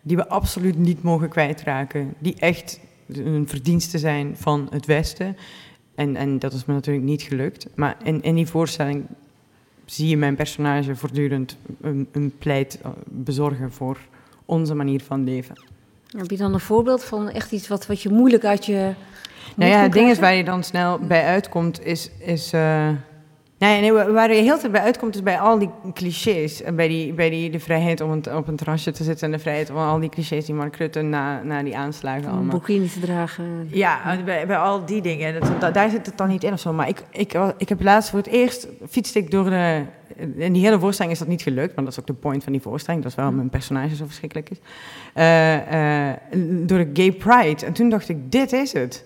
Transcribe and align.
die 0.02 0.16
we 0.16 0.28
absoluut 0.28 0.78
niet 0.78 1.02
mogen 1.02 1.28
kwijtraken. 1.28 2.14
Die 2.18 2.34
echt 2.38 2.80
een 3.08 3.48
verdienste 3.48 3.98
zijn 3.98 4.36
van 4.38 4.66
het 4.70 4.86
Westen. 4.86 5.36
En, 5.94 6.16
en 6.16 6.38
dat 6.38 6.52
is 6.52 6.64
me 6.64 6.74
natuurlijk 6.74 7.06
niet 7.06 7.22
gelukt. 7.22 7.66
Maar 7.74 7.96
in, 8.02 8.22
in 8.22 8.34
die 8.34 8.46
voorstelling 8.46 9.06
zie 9.84 10.08
je 10.08 10.16
mijn 10.16 10.36
personage 10.36 10.96
voortdurend 10.96 11.56
een, 11.80 12.08
een 12.12 12.32
pleit 12.38 12.78
eh, 12.82 12.90
bezorgen 13.04 13.72
voor 13.72 13.98
onze 14.44 14.74
manier 14.74 15.02
van 15.02 15.24
leven. 15.24 15.62
Heb 16.16 16.30
je 16.30 16.36
dan 16.36 16.54
een 16.54 16.60
voorbeeld 16.60 17.04
van 17.04 17.30
echt 17.30 17.52
iets 17.52 17.68
wat, 17.68 17.86
wat 17.86 18.02
je 18.02 18.08
moeilijk 18.08 18.44
uit 18.44 18.66
je. 18.66 18.92
Nou 19.56 19.70
ja, 19.70 19.82
het 19.82 19.92
ding 19.92 20.10
is 20.10 20.18
waar 20.18 20.34
je 20.34 20.44
dan 20.44 20.62
snel 20.62 20.98
bij 20.98 21.24
uitkomt, 21.24 21.84
is. 21.84 22.10
is 22.18 22.52
uh, 22.52 22.88
Nee, 23.64 23.80
nee, 23.80 23.92
waar 23.92 24.34
je 24.34 24.42
heel 24.42 24.58
tijd 24.58 24.72
bij 24.72 24.80
uitkomt 24.80 25.14
is 25.14 25.22
bij 25.22 25.38
al 25.38 25.58
die 25.58 25.70
clichés. 25.94 26.62
Bij, 26.74 26.88
die, 26.88 27.12
bij 27.12 27.30
die, 27.30 27.50
de 27.50 27.60
vrijheid 27.60 28.00
om 28.00 28.10
een, 28.10 28.36
op 28.36 28.48
een 28.48 28.56
terrasje 28.56 28.90
te 28.90 29.04
zitten 29.04 29.26
en 29.26 29.32
de 29.32 29.38
vrijheid 29.38 29.70
om 29.70 29.76
al 29.76 30.00
die 30.00 30.08
clichés 30.08 30.44
die 30.44 30.54
Mark 30.54 30.76
Rutte 30.76 31.02
na, 31.02 31.42
na 31.42 31.62
die 31.62 31.76
aanslagen 31.76 32.32
Om 32.32 32.50
bikini 32.50 32.88
te 32.88 33.00
dragen. 33.00 33.68
Ja, 33.70 34.18
bij, 34.24 34.46
bij 34.46 34.56
al 34.56 34.84
die 34.84 35.02
dingen. 35.02 35.40
Dat, 35.60 35.74
daar 35.74 35.90
zit 35.90 36.06
het 36.06 36.18
dan 36.18 36.28
niet 36.28 36.44
in 36.44 36.52
of 36.52 36.60
zo. 36.60 36.72
Maar 36.72 36.88
ik, 36.88 37.02
ik, 37.10 37.38
ik 37.56 37.68
heb 37.68 37.82
laatst 37.82 38.10
voor 38.10 38.18
het 38.18 38.28
eerst 38.28 38.68
fietste 38.88 39.18
ik 39.18 39.30
door 39.30 39.50
de... 39.50 39.82
In 40.36 40.52
die 40.52 40.64
hele 40.64 40.78
voorstelling 40.78 41.12
is 41.12 41.18
dat 41.18 41.28
niet 41.28 41.42
gelukt, 41.42 41.74
maar 41.74 41.84
dat 41.84 41.92
is 41.92 42.00
ook 42.00 42.06
de 42.06 42.12
point 42.12 42.42
van 42.42 42.52
die 42.52 42.62
voorstelling. 42.62 43.02
Dat 43.02 43.10
is 43.10 43.16
waarom 43.16 43.36
mijn 43.36 43.50
personage 43.50 43.96
zo 43.96 44.04
verschrikkelijk 44.04 44.50
is. 44.50 44.58
Uh, 45.14 45.54
uh, 45.54 46.12
door 46.66 46.78
de 46.78 46.90
Gay 46.92 47.12
Pride. 47.12 47.66
En 47.66 47.72
toen 47.72 47.88
dacht 47.88 48.08
ik, 48.08 48.32
dit 48.32 48.52
is 48.52 48.72
het 48.72 49.04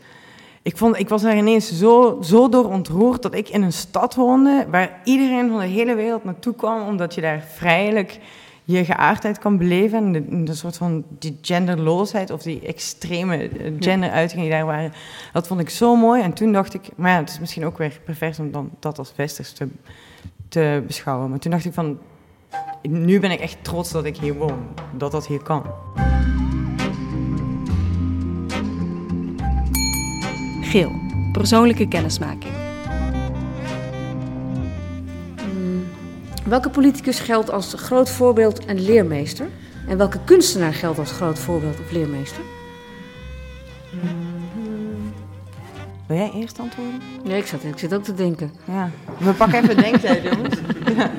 ik, 0.69 0.77
vond, 0.77 0.99
ik 0.99 1.09
was 1.09 1.25
er 1.25 1.37
ineens 1.37 1.79
zo, 1.79 2.19
zo 2.23 2.49
door 2.49 2.65
ontroerd 2.65 3.23
dat 3.23 3.35
ik 3.35 3.49
in 3.49 3.63
een 3.63 3.73
stad 3.73 4.15
woonde 4.15 4.67
waar 4.71 5.01
iedereen 5.05 5.49
van 5.49 5.59
de 5.59 5.67
hele 5.67 5.95
wereld 5.95 6.25
naartoe 6.25 6.55
kwam, 6.55 6.89
omdat 6.89 7.15
je 7.15 7.21
daar 7.21 7.41
vrijelijk 7.55 8.19
je 8.65 8.85
geaardheid 8.85 9.39
kan 9.39 9.59
beleven. 9.59 9.99
En 9.99 10.13
de, 10.13 10.43
de 10.45 10.55
soort 10.55 10.77
van 10.77 11.05
die 11.09 11.39
genderloosheid 11.43 12.31
of 12.31 12.43
die 12.43 12.61
extreme 12.67 13.51
genderuitingen 13.81 14.45
die 14.45 14.55
daar 14.55 14.67
waren, 14.67 14.93
dat 15.33 15.47
vond 15.47 15.61
ik 15.61 15.71
zo 15.71 15.97
mooi. 15.97 16.23
En 16.23 16.33
toen 16.33 16.53
dacht 16.53 16.75
ik, 16.75 16.89
maar 16.97 17.11
ja, 17.11 17.19
het 17.19 17.31
is 17.31 17.41
misschien 17.41 17.67
ook 17.67 17.79
weer 17.79 18.01
pervers 18.05 18.39
om 18.39 18.51
dan 18.51 18.71
dat 18.79 18.99
als 18.99 19.13
westers 19.17 19.53
te, 19.53 19.69
te 20.49 20.83
beschouwen. 20.87 21.31
Maar 21.31 21.39
toen 21.39 21.51
dacht 21.51 21.65
ik 21.65 21.73
van, 21.73 21.99
nu 22.83 23.21
ben 23.21 23.31
ik 23.31 23.41
echt 23.41 23.59
trots 23.63 23.91
dat 23.91 24.05
ik 24.05 24.17
hier 24.17 24.35
woon, 24.35 24.69
dat 24.97 25.13
dat 25.13 25.27
hier 25.27 25.43
kan. 25.43 25.63
Geel, 30.69 31.01
persoonlijke 31.33 31.89
kennismaking. 31.89 32.53
Hmm. 35.37 35.87
Welke 36.45 36.71
politicus 36.71 37.21
geldt 37.21 37.51
als 37.51 37.75
groot 37.77 38.11
voorbeeld 38.11 38.65
en 38.65 38.81
leermeester? 38.81 39.47
En 39.87 39.99
welke 39.99 40.19
kunstenaar 40.25 40.75
geldt 40.75 40.99
als 40.99 41.13
groot 41.13 41.39
voorbeeld 41.39 41.81
of 41.81 41.91
leermeester? 41.91 42.43
Wil 46.07 46.17
jij 46.17 46.31
eerst 46.35 46.59
antwoorden? 46.59 47.01
Nee, 47.25 47.39
ik, 47.39 47.47
zat, 47.47 47.65
ik 47.65 47.79
zit 47.79 47.95
ook 47.95 48.05
te 48.05 48.15
denken. 48.15 48.53
Ja. 48.65 48.91
We 49.19 49.33
pakken 49.33 49.63
even 49.63 49.77
denktijd, 49.77 50.23
jongens. 50.33 50.55
Ja. 50.97 51.11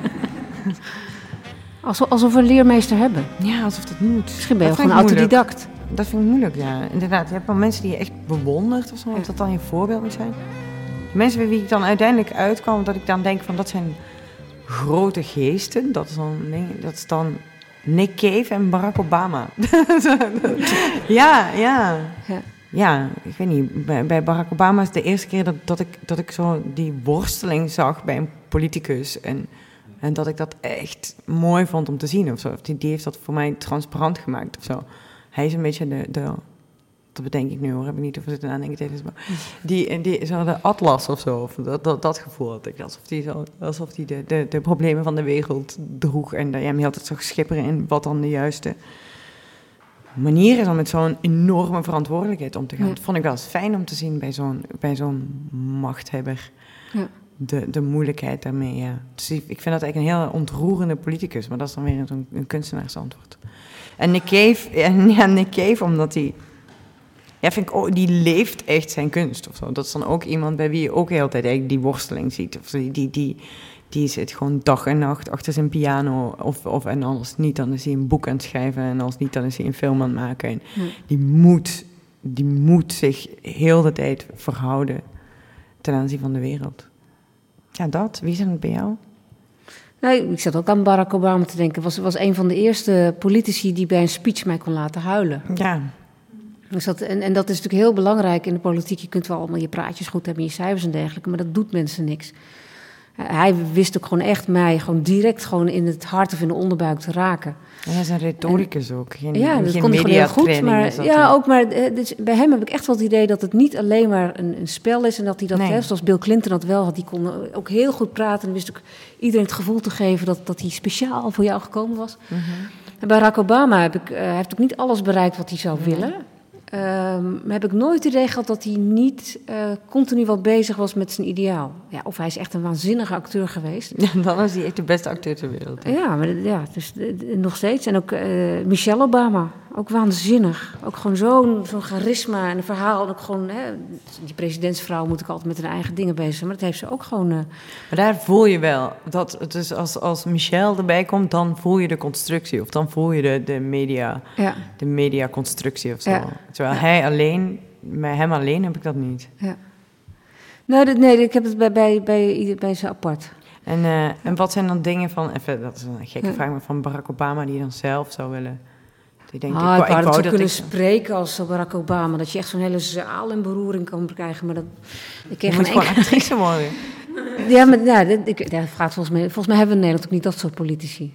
Alsof, 1.80 2.10
alsof 2.10 2.32
we 2.32 2.38
een 2.38 2.46
leermeester 2.46 2.96
hebben. 2.96 3.26
Ja, 3.42 3.62
alsof 3.62 3.84
dat 3.84 4.00
moet. 4.00 4.24
Misschien 4.24 4.58
ben 4.58 4.66
je 4.66 4.74
gewoon 4.74 4.92
autodidact 4.92 5.68
dat 5.94 6.06
vind 6.06 6.22
ik 6.22 6.28
moeilijk, 6.28 6.56
ja. 6.56 6.88
Inderdaad, 6.92 7.28
je 7.28 7.34
hebt 7.34 7.46
wel 7.46 7.56
mensen 7.56 7.82
die 7.82 7.90
je 7.90 7.96
echt 7.96 8.26
bewondert 8.26 8.92
of 8.92 8.98
zo, 8.98 9.08
of 9.08 9.26
dat 9.26 9.36
dan 9.36 9.52
je 9.52 9.58
voorbeeld 9.58 10.02
moet 10.02 10.12
zijn. 10.12 10.34
mensen 11.12 11.38
bij 11.38 11.48
wie 11.48 11.62
ik 11.62 11.68
dan 11.68 11.84
uiteindelijk 11.84 12.32
uitkwam, 12.32 12.84
dat 12.84 12.94
ik 12.94 13.06
dan 13.06 13.22
denk 13.22 13.42
van 13.42 13.56
dat 13.56 13.68
zijn 13.68 13.94
grote 14.64 15.22
geesten. 15.22 15.92
Dat 15.92 16.08
is 16.08 16.14
dan, 16.14 16.36
dat 16.80 16.92
is 16.92 17.06
dan 17.06 17.36
Nick 17.82 18.16
Cave 18.16 18.54
en 18.54 18.70
Barack 18.70 18.98
Obama. 18.98 19.48
ja, 21.08 21.50
ja, 21.52 21.98
ja. 22.26 22.40
ja, 22.70 23.08
ik 23.22 23.36
weet 23.36 23.48
niet. 23.48 23.86
Bij, 23.86 24.06
bij 24.06 24.22
Barack 24.22 24.52
Obama 24.52 24.82
is 24.82 24.90
de 24.90 25.02
eerste 25.02 25.26
keer 25.26 25.44
dat, 25.44 25.54
dat, 25.64 25.80
ik, 25.80 25.98
dat 26.06 26.18
ik 26.18 26.30
zo 26.30 26.62
die 26.74 27.00
worsteling 27.04 27.70
zag 27.70 28.04
bij 28.04 28.16
een 28.16 28.28
politicus. 28.48 29.20
En, 29.20 29.46
en 29.98 30.12
dat 30.12 30.26
ik 30.26 30.36
dat 30.36 30.54
echt 30.60 31.14
mooi 31.24 31.66
vond 31.66 31.88
om 31.88 31.98
te 31.98 32.06
zien 32.06 32.32
of 32.32 32.40
zo. 32.40 32.54
Die, 32.62 32.78
die 32.78 32.90
heeft 32.90 33.04
dat 33.04 33.18
voor 33.22 33.34
mij 33.34 33.54
transparant 33.58 34.18
gemaakt 34.18 34.56
of 34.56 34.64
zo. 34.64 34.82
Hij 35.40 35.48
is 35.48 35.54
een 35.54 35.62
beetje 35.62 35.88
de, 35.88 36.06
de 36.10 36.32
dat 37.12 37.24
bedenk 37.24 37.50
ik 37.50 37.60
nu 37.60 37.72
hoor, 37.72 37.84
heb 37.84 37.96
ik 37.96 38.00
niet 38.00 38.18
over 38.18 38.30
zitten 38.30 38.48
nadenken 38.48 38.76
tijdens, 38.76 39.02
maar 39.02 39.26
die, 39.62 40.00
die 40.00 40.26
zo 40.26 40.44
de 40.44 40.60
atlas 40.60 41.08
of 41.08 41.20
zo, 41.20 41.38
of 41.38 41.54
dat, 41.54 41.84
dat, 41.84 42.02
dat 42.02 42.18
gevoel 42.18 42.50
had 42.50 42.66
ik, 42.66 42.80
alsof 42.80 43.02
die, 43.02 43.22
zo, 43.22 43.44
alsof 43.58 43.92
die 43.92 44.06
de, 44.06 44.24
de, 44.26 44.46
de 44.48 44.60
problemen 44.60 45.04
van 45.04 45.14
de 45.14 45.22
wereld 45.22 45.76
droeg 45.98 46.34
en 46.34 46.50
dat 46.50 46.62
ja, 46.62 46.74
hij 46.74 46.84
altijd 46.84 47.06
zo 47.06 47.14
schipperen 47.18 47.64
in 47.64 47.88
wat 47.88 48.02
dan 48.02 48.20
de 48.20 48.28
juiste 48.28 48.74
manier 50.14 50.58
is 50.58 50.66
om 50.66 50.76
met 50.76 50.88
zo'n 50.88 51.16
enorme 51.20 51.82
verantwoordelijkheid 51.82 52.56
om 52.56 52.66
te 52.66 52.76
gaan. 52.76 52.86
Ja. 52.86 52.94
Dat 52.94 53.02
vond 53.02 53.16
ik 53.16 53.22
wel 53.22 53.32
eens 53.32 53.44
fijn 53.44 53.74
om 53.74 53.84
te 53.84 53.94
zien 53.94 54.18
bij 54.18 54.32
zo'n, 54.32 54.64
bij 54.78 54.96
zo'n 54.96 55.48
machthebber. 55.80 56.50
Ja. 56.92 57.08
De, 57.42 57.70
de 57.70 57.80
moeilijkheid 57.80 58.42
daarmee, 58.42 58.76
ja. 58.76 59.02
Dus 59.14 59.30
ik, 59.30 59.42
ik 59.46 59.60
vind 59.60 59.74
dat 59.74 59.82
eigenlijk 59.82 59.96
een 59.96 60.20
heel 60.20 60.30
ontroerende 60.32 60.96
politicus, 60.96 61.48
maar 61.48 61.58
dat 61.58 61.68
is 61.68 61.74
dan 61.74 61.84
weer 61.84 62.06
zo'n 62.06 62.26
een 62.32 62.46
kunstenaarsantwoord. 62.46 63.38
En 63.96 64.10
Nick 64.10 64.24
Cave, 64.24 64.68
en 64.82 65.10
ja, 65.10 65.26
Nick 65.26 65.50
Cave, 65.50 65.84
omdat 65.84 66.14
hij... 66.14 66.34
Ja, 67.38 67.50
vind 67.50 67.70
ik 67.70 67.94
die 67.94 68.08
leeft 68.08 68.64
echt 68.64 68.90
zijn 68.90 69.10
kunst 69.10 69.48
of 69.48 69.56
zo. 69.56 69.72
Dat 69.72 69.84
is 69.84 69.92
dan 69.92 70.04
ook 70.04 70.24
iemand 70.24 70.56
bij 70.56 70.70
wie 70.70 70.82
je 70.82 70.92
ook 70.92 71.10
heel 71.10 71.28
tijd 71.28 71.44
eigenlijk 71.44 71.68
die 71.74 71.82
worsteling 71.82 72.32
ziet. 72.32 72.58
Of 72.58 72.70
die, 72.70 72.90
die, 72.90 73.10
die, 73.10 73.36
die 73.88 74.08
zit 74.08 74.32
gewoon 74.32 74.60
dag 74.62 74.86
en 74.86 74.98
nacht 74.98 75.30
achter 75.30 75.52
zijn 75.52 75.68
piano. 75.68 76.34
Of, 76.42 76.66
of, 76.66 76.84
en 76.84 77.02
als 77.02 77.36
niet, 77.36 77.56
dan 77.56 77.72
is 77.72 77.84
hij 77.84 77.92
een 77.92 78.06
boek 78.06 78.28
aan 78.28 78.32
het 78.32 78.42
schrijven. 78.42 78.82
En 78.82 79.00
als 79.00 79.16
niet, 79.18 79.32
dan 79.32 79.44
is 79.44 79.56
hij 79.56 79.66
een 79.66 79.74
film 79.74 80.02
aan 80.02 80.08
het 80.08 80.18
maken. 80.18 80.48
En 80.48 80.62
Ja. 80.74 80.82
die, 81.06 81.18
moet, 81.18 81.84
die 82.20 82.44
moet 82.44 82.92
zich 82.92 83.26
heel 83.42 83.82
de 83.82 83.92
tijd 83.92 84.26
verhouden 84.34 85.00
ten 85.80 85.94
aanzien 85.94 86.18
van 86.18 86.32
de 86.32 86.40
wereld. 86.40 86.89
Ja, 87.80 87.86
dat. 87.86 88.20
Wie 88.22 88.34
zijn 88.34 88.48
het 88.48 88.60
bij 88.60 88.70
jou? 88.70 88.94
Nee, 90.00 90.30
ik 90.30 90.40
zat 90.40 90.56
ook 90.56 90.68
aan 90.68 90.82
Barack 90.82 91.14
Obama 91.14 91.44
te 91.44 91.56
denken. 91.56 91.82
Was, 91.82 91.98
was 91.98 92.18
een 92.18 92.34
van 92.34 92.48
de 92.48 92.54
eerste 92.54 93.14
politici 93.18 93.72
die 93.72 93.86
bij 93.86 94.00
een 94.00 94.08
speech 94.08 94.44
mij 94.44 94.58
kon 94.58 94.72
laten 94.72 95.00
huilen. 95.00 95.42
Ja, 95.54 95.80
Dus 96.70 96.84
dat, 96.84 97.00
en, 97.00 97.20
en 97.20 97.32
dat 97.32 97.48
is 97.48 97.56
natuurlijk 97.56 97.82
heel 97.82 97.92
belangrijk 97.92 98.46
in 98.46 98.54
de 98.54 98.60
politiek. 98.60 98.98
Je 98.98 99.08
kunt 99.08 99.26
wel 99.26 99.38
allemaal 99.38 99.60
je 99.60 99.68
praatjes 99.68 100.08
goed 100.08 100.26
hebben, 100.26 100.44
je 100.44 100.50
cijfers 100.50 100.84
en 100.84 100.90
dergelijke, 100.90 101.28
maar 101.28 101.38
dat 101.38 101.54
doet 101.54 101.72
mensen 101.72 102.04
niks. 102.04 102.32
Hij 103.22 103.54
wist 103.72 103.96
ook 103.96 104.06
gewoon 104.06 104.24
echt 104.24 104.48
mij 104.48 104.78
gewoon 104.78 105.02
direct 105.02 105.44
gewoon 105.44 105.68
in 105.68 105.86
het 105.86 106.04
hart 106.04 106.32
of 106.32 106.40
in 106.40 106.48
de 106.48 106.54
onderbuik 106.54 106.98
te 106.98 107.12
raken. 107.12 107.56
en 107.84 107.92
hij 107.92 108.00
is 108.00 108.08
een 108.08 108.18
retoricus 108.18 108.92
ook. 108.92 109.14
Geen, 109.14 109.34
Ja, 109.34 109.54
dat 109.54 109.72
hij 109.72 109.80
gewoon 109.80 110.06
heel 110.06 110.28
goed. 110.28 110.60
Maar, 110.62 111.04
ja, 111.04 111.30
ook, 111.30 111.46
maar 111.46 111.62
eh, 111.62 111.94
dus 111.94 112.14
bij 112.16 112.36
hem 112.36 112.50
heb 112.50 112.60
ik 112.60 112.70
echt 112.70 112.86
wel 112.86 112.96
het 112.96 113.04
idee 113.04 113.26
dat 113.26 113.40
het 113.40 113.52
niet 113.52 113.76
alleen 113.76 114.08
maar 114.08 114.38
een, 114.38 114.56
een 114.60 114.68
spel 114.68 115.04
is. 115.04 115.18
En 115.18 115.24
dat 115.24 115.38
hij 115.38 115.48
dat, 115.48 115.58
Nee. 115.58 115.70
hè, 115.72 115.80
zoals 115.82 116.02
Bill 116.02 116.18
Clinton 116.18 116.50
dat 116.50 116.64
wel 116.64 116.84
had, 116.84 116.94
die 116.94 117.04
kon 117.04 117.28
ook 117.54 117.68
heel 117.68 117.92
goed 117.92 118.12
praten. 118.12 118.48
En 118.48 118.54
wist 118.54 118.70
ook 118.70 118.80
iedereen 119.18 119.46
het 119.46 119.54
gevoel 119.54 119.80
te 119.80 119.90
geven 119.90 120.26
dat, 120.26 120.46
dat 120.46 120.60
hij 120.60 120.70
speciaal 120.70 121.30
voor 121.30 121.44
jou 121.44 121.60
gekomen 121.60 121.96
was. 121.96 122.16
Mhm. 122.28 122.40
En 122.98 123.08
Barack 123.08 123.38
Obama 123.38 123.80
heb 123.82 123.94
ik, 123.94 124.10
eh, 124.10 124.34
heeft 124.34 124.52
ook 124.52 124.58
niet 124.58 124.76
alles 124.76 125.02
bereikt 125.02 125.36
wat 125.36 125.48
hij 125.48 125.58
zou 125.58 125.78
willen. 125.84 126.14
Maar 126.70 127.52
heb 127.52 127.64
ik 127.64 127.72
nooit 127.72 128.04
het 128.04 128.12
idee 128.12 128.28
gehad 128.28 128.46
dat 128.46 128.64
hij 128.64 128.76
niet 128.76 129.38
eh, 129.44 129.70
continu 129.88 130.26
wat 130.26 130.42
bezig 130.42 130.76
was 130.76 130.94
met 130.94 131.12
zijn 131.12 131.28
ideaal. 131.28 131.72
Ja, 131.88 132.00
of 132.04 132.16
hij 132.16 132.26
is 132.26 132.36
echt 132.36 132.54
een 132.54 132.62
waanzinnige 132.62 133.14
acteur 133.14 133.48
geweest. 133.48 133.92
Ja, 133.96 134.22
dan 134.22 134.40
is 134.40 134.54
hij 134.54 134.64
echt 134.64 134.76
de 134.76 134.82
beste 134.82 135.08
acteur 135.08 135.36
ter 135.36 135.50
wereld. 135.50 135.84
Ja, 135.84 136.16
maar 136.16 136.28
ja, 136.28 136.62
dus 136.72 136.92
eh, 136.96 137.36
nog 137.36 137.56
steeds. 137.56 137.86
En 137.86 137.96
ook 137.96 138.12
eh, 138.12 138.28
Michelle 138.66 139.02
Obama, 139.02 139.50
ook 139.74 139.88
waanzinnig. 139.88 140.76
Ook 140.84 140.96
gewoon 140.96 141.16
zo'n 141.16 141.66
zo'n 141.66 141.82
charisma 141.82 142.48
en 142.50 142.56
een 142.56 142.62
verhaal. 142.62 143.02
En 143.04 143.08
ook 143.10 143.20
gewoon, 143.20 143.48
hè, 143.48 143.72
die 144.24 144.34
presidentsvrouw 144.34 145.06
moet 145.06 145.20
ik 145.20 145.28
altijd 145.28 145.46
met 145.46 145.62
haar 145.62 145.72
eigen 145.72 145.94
dingen 145.94 146.14
bezig 146.14 146.34
zijn. 146.34 146.46
Maar 146.46 146.56
dat 146.56 146.64
heeft 146.66 146.78
ze 146.78 146.90
ook 146.90 147.02
gewoon... 147.02 147.30
eh, 147.30 147.36
Maar 147.36 147.96
daar 147.96 148.16
voel 148.16 148.44
je 148.44 148.58
wel 148.58 148.92
dat 149.04 149.36
het 149.38 149.54
is 149.54 149.72
als, 149.72 150.00
als 150.00 150.24
Michel 150.24 150.76
erbij 150.76 151.04
komt, 151.04 151.30
dan 151.30 151.58
voel 151.58 151.78
je 151.78 151.88
de 151.88 151.96
constructie. 151.96 152.60
Of 152.60 152.68
dan 152.68 152.90
voel 152.90 153.12
je 153.12 153.22
de, 153.22 153.42
de 153.44 153.60
media, 153.60 154.20
ja, 154.36 154.54
de 154.76 154.86
mediaconstructie 154.86 155.94
of 155.94 156.00
zo. 156.00 156.10
Ja. 156.10 156.24
Terwijl 156.52 156.76
hij 156.78 157.04
alleen, 157.06 157.60
bij 157.80 158.14
hem 158.16 158.32
alleen 158.32 158.64
heb 158.64 158.76
ik 158.76 158.82
dat 158.82 158.94
niet. 158.94 159.28
ja. 159.36 159.56
Nee, 160.64 160.84
dat- 160.84 160.96
nee, 160.96 161.22
ik 161.22 161.32
heb 161.32 161.44
het 161.44 161.58
bij, 161.58 161.72
bij, 161.72 162.02
bij, 162.02 162.56
bij 162.58 162.74
ze 162.74 162.88
apart. 162.88 163.32
En, 163.64 163.84
eh, 163.84 164.04
en 164.04 164.36
wat 164.36 164.52
zijn 164.52 164.66
dan 164.66 164.82
dingen 164.82 165.10
van, 165.10 165.30
even, 165.30 165.60
dat 165.62 165.76
is 165.76 165.82
een 165.82 166.06
gekke 166.06 166.32
vraag, 166.32 166.48
maar 166.48 166.60
van 166.60 166.80
Barack 166.82 167.10
Obama 167.10 167.44
die 167.44 167.58
dan 167.60 167.72
zelf 167.72 168.12
zou 168.12 168.30
willen? 168.30 168.60
Die 169.30 169.40
denkt, 169.40 169.56
ah, 169.56 169.62
wou- 169.62 169.82
ik 169.82 169.88
wou 169.88 170.02
dat 170.04 170.14
ze 170.14 170.20
dat 170.20 170.28
kunnen 170.30 170.46
ik- 170.48 170.52
spreken 170.54 171.14
als 171.14 171.46
Barack 171.48 171.74
Obama. 171.74 172.16
Dat 172.16 172.30
je 172.30 172.38
echt 172.38 172.48
zo'n 172.48 172.60
hele 172.60 172.78
zaal 172.78 173.30
in 173.30 173.42
beroering 173.42 173.90
kan 173.90 174.10
krijgen. 174.14 174.46
Maar 174.46 174.54
dat, 174.54 174.64
ik 175.28 175.38
kreeg 175.38 175.54
geen 175.54 175.64
enkele... 175.64 175.84
actrice 175.96 176.36
worden. 176.46 176.66
Ja, 177.48 177.64
maar 177.64 177.80
ja, 177.84 178.00
ik, 178.00 178.50
ja, 178.50 178.66
vraagt 178.66 178.94
volgens, 178.94 179.10
mij, 179.16 179.22
volgens 179.24 179.46
mij 179.46 179.56
hebben 179.56 179.76
we 179.76 179.82
in 179.82 179.88
Nederland 179.88 180.04
ook 180.06 180.12
niet 180.12 180.22
dat 180.22 180.38
soort 180.38 180.54
politici. 180.54 181.14